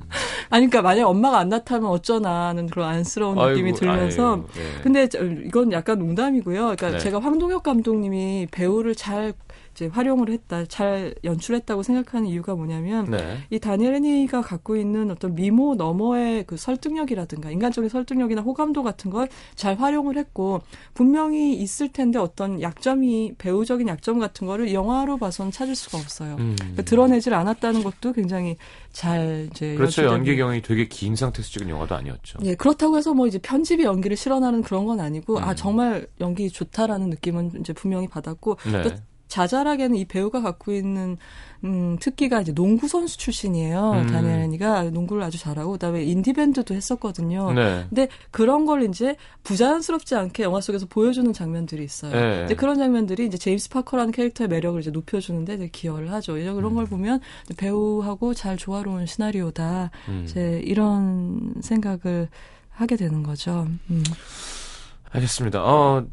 [0.51, 4.61] 아니, 그러니까 만약 엄마가 안 나타나면 어쩌나 하는 그런 안쓰러운 느낌이 아이고, 들면서 아이고, 네.
[4.83, 6.61] 근데 저- 이건 약간 농담이고요.
[6.63, 6.99] 그러니까 네.
[6.99, 9.33] 제가 황동혁 감독님이 배우를 잘
[9.75, 13.39] 이제 활용을 했다, 잘 연출했다고 생각하는 이유가 뭐냐면 네.
[13.51, 19.29] 이 다니엘 헤니가 갖고 있는 어떤 미모 너머의 그 설득력이라든가 인간적인 설득력이나 호감도 같은 걸
[19.55, 20.63] 잘 활용을 했고
[20.95, 26.37] 분명히 있을 텐데 어떤 약점이 배우적인 약점 같은 거를 영화로 봐서는 찾을 수가 없어요.
[26.39, 26.57] 음.
[26.59, 28.57] 그러니까 드러내질 않았다는 것도 굉장히
[28.93, 30.05] 잘 이제 그렇죠.
[30.05, 32.39] 연기 경이 되게 긴 상태에서 찍은 영화도 아니었죠.
[32.45, 35.45] 예, 그렇다고 해서 뭐 이제 편집이 연기를 실현하는 그런 건 아니고, 음.
[35.45, 38.97] 아, 정말 연기 좋다라는 느낌은 이제 분명히 받았고, 네.
[39.31, 41.17] 또 자잘하게는 이 배우가 갖고 있는,
[41.65, 43.93] 음, 특기가 이제 농구 선수 출신이에요.
[43.93, 44.07] 음.
[44.09, 47.53] 다니엘이가 농구를 아주 잘하고, 그 다음에 인디 밴드도 했었거든요.
[47.53, 47.87] 네.
[47.89, 52.13] 근데 그런 걸 이제 부자연스럽지 않게 영화 속에서 보여주는 장면들이 있어요.
[52.13, 52.45] 네.
[52.45, 56.39] 이제 그런 장면들이 이제 제임스 파커라는 캐릭터의 매력을 이제 높여주는데 되게 기여를 하죠.
[56.39, 56.77] 이제 그런 음.
[56.77, 57.21] 걸 보면
[57.57, 59.91] 배우하고 잘 조화로운 시나리오다.
[60.09, 60.23] 음.
[60.25, 62.29] 이제 이런 생각을
[62.71, 63.67] 하게 되는 거죠.
[63.91, 64.03] 음.
[65.13, 65.63] 알겠습니다.
[65.63, 66.07] 어,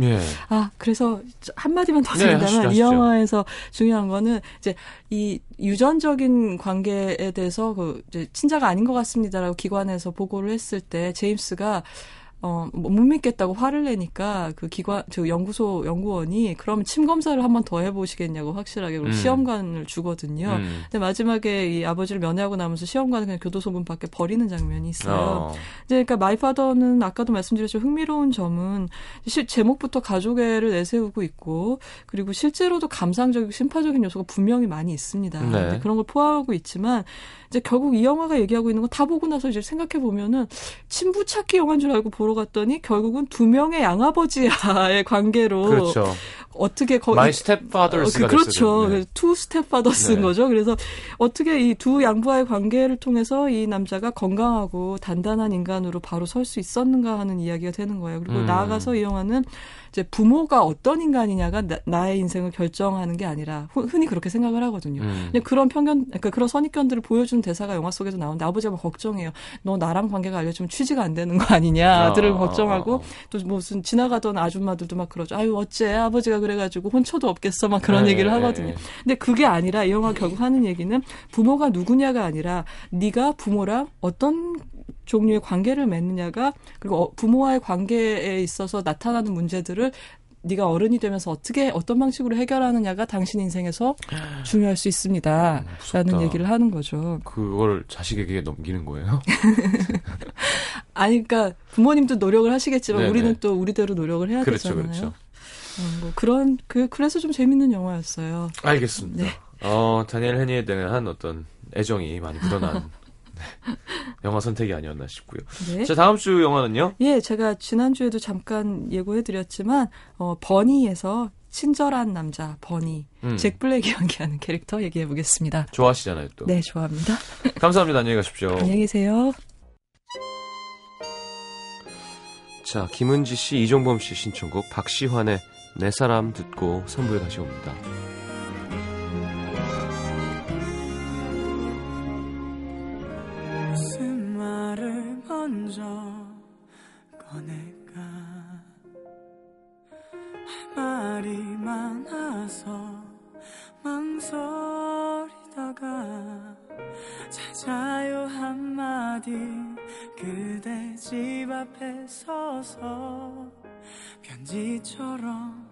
[0.00, 0.18] 예.
[0.48, 2.78] 아, 그래서 저- 한마디만 더 네, 드린다면 하시죠, 이.
[2.80, 4.74] 영화에서 중요한 거는 이제
[5.10, 11.82] 이 유전적인 관계에 대해서 그 이제 친자가 아닌 것 같습니다라고 기관에서 보고를 했을 때 제임스가
[12.44, 17.78] 어, 뭐못 믿겠다고 화를 내니까 그 기관, 저 연구소 연구원이 그러면 침 검사를 한번 더
[17.78, 19.12] 해보시겠냐고 확실하게 음.
[19.12, 20.48] 시험관을 주거든요.
[20.48, 20.80] 음.
[20.82, 25.14] 근데 마지막에 이 아버지를 면회하고 나면서 시험관을 그냥 교도소 문 밖에 버리는 장면이 있어요.
[25.14, 25.54] 어.
[25.84, 28.88] 이제 그러니까 My Father는 아까도 말씀드렸지만 흥미로운 점은
[29.28, 35.40] 실 제목부터 가족애를 내세우고 있고 그리고 실제로도 감상적이고 신파적인 요소가 분명히 많이 있습니다.
[35.42, 35.78] 네.
[35.78, 37.04] 그런 걸 포함하고 있지만
[37.52, 40.46] 이제 결국 이 영화가 얘기하고 있는 건 다 보고 나서 이제 생각해 보면은
[40.88, 46.06] 친부 찾기 영화인 줄 알고 보러 갔더니 결국은 두 명의 양아버지와의 관계로 그렇죠.
[46.54, 48.88] 어떻게 거기 My stepfathers가 어, 그, 그렇죠.
[48.88, 49.04] 네.
[49.14, 50.22] two stepfathers인 네.
[50.22, 50.48] 거죠.
[50.48, 50.76] 그래서
[51.18, 57.18] 어떻게 이 두 양부와의 관계를 통해서 이 남자가 건강하고 단단한 인간으로 바로 설 수 있었는가
[57.18, 58.20] 하는 이야기가 되는 거예요.
[58.20, 58.46] 그리고 음.
[58.46, 59.44] 나아가서 이 영화는
[59.92, 65.02] 이제 부모가 어떤 인간이냐가 나, 의 인생을 결정하는 게 아니라 흔- 흔히 그렇게 생각을 하거든요.
[65.02, 65.24] 음.
[65.26, 69.30] 근데 그런 편견, 그러니까 그런 선입견들을 보여주는 대사가 영화 속에서 나오는데 아버지가 막 걱정해요.
[69.62, 72.04] 너 나랑 관계가 알려주면 취지가 안 되는 거 아니냐.
[72.06, 73.02] 아들을 어, 걱정하고 어, 어.
[73.28, 75.36] 또 무슨 지나가던 아줌마들도 막 그러죠.
[75.36, 78.68] 아유 어째 아버지가 그래가지고 혼처도 없겠어 막 그런 네, 얘기를 네, 하거든요.
[78.68, 78.74] 네.
[79.04, 84.56] 근데 그게 아니라 이 영화 결국 하는 얘기는 부모가 누구냐가 아니라 네가 부모랑 어떤
[85.04, 89.92] 종류의 관계를 맺느냐가 그리고 어, 부모와의 관계에 있어서 나타나는 문제들을
[90.44, 93.94] 네가 어른이 되면서 어떻게 어떤 방식으로 해결하느냐가 당신 인생에서
[94.44, 95.64] 중요할 수 있습니다.
[95.64, 96.22] 음, 무섭다.
[96.22, 97.20] 얘기를 하는 거죠.
[97.24, 99.20] 그걸 자식에게 넘기는 거예요?
[100.94, 103.10] 아니 그러니까 부모님도 노력을 하시겠지만 네네.
[103.10, 104.82] 우리는 또 우리대로 노력을 해야 그렇죠, 되잖아요.
[104.82, 105.06] 그렇죠.
[105.06, 108.50] 어, 뭐 그런 그 그래서 좀 재밌는 영화였어요.
[108.62, 109.24] 알겠습니다.
[109.24, 109.30] 네.
[109.62, 111.46] 어, 다니엘 헤니에 대한 어떤
[111.76, 112.82] 애정이 많이 묻어난 네.
[114.24, 115.40] 영화 선택이 아니었나 싶고요.
[115.76, 115.84] 네.
[115.84, 116.94] 자, 다음 주 영화는요?
[117.00, 119.88] 예, 제가 지난주에도 잠깐 예고해드렸지만,
[120.18, 123.06] 어, 버니에서 친절한 남자, 버니.
[123.24, 123.36] 음.
[123.36, 125.66] 잭 블랙이 연기하는 캐릭터 얘기해보겠습니다.
[125.70, 126.46] 좋아하시잖아요, 또.
[126.46, 127.14] 네, 좋아합니다.
[127.60, 128.00] 감사합니다.
[128.00, 128.50] 안녕히 가십시오.
[128.50, 129.32] 안녕히 계세요.
[132.64, 135.38] 자, 김은지 씨, 이종범 씨 신청곡 박시환의
[135.76, 137.74] 내 사람 듣고 3부에 다시 옵니다.
[145.72, 145.82] 먼저
[147.18, 148.02] 꺼낼까?
[150.46, 153.02] 할 말이 많아서
[153.82, 154.54] 망설이다가
[157.30, 159.32] 찾아요 한마디.
[160.18, 163.50] 그대 집 앞에 서서
[164.20, 165.66] 편지처럼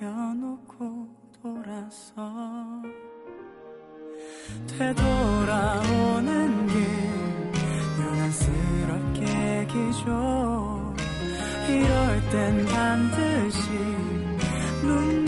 [0.00, 2.32] 내려놓고 돌아서
[4.66, 6.78] 되돌아오는 길
[8.00, 8.65] 유난스럽
[9.76, 10.94] 게 기죠
[11.68, 13.70] 이럴 땐 반드시
[14.82, 15.25] 눈물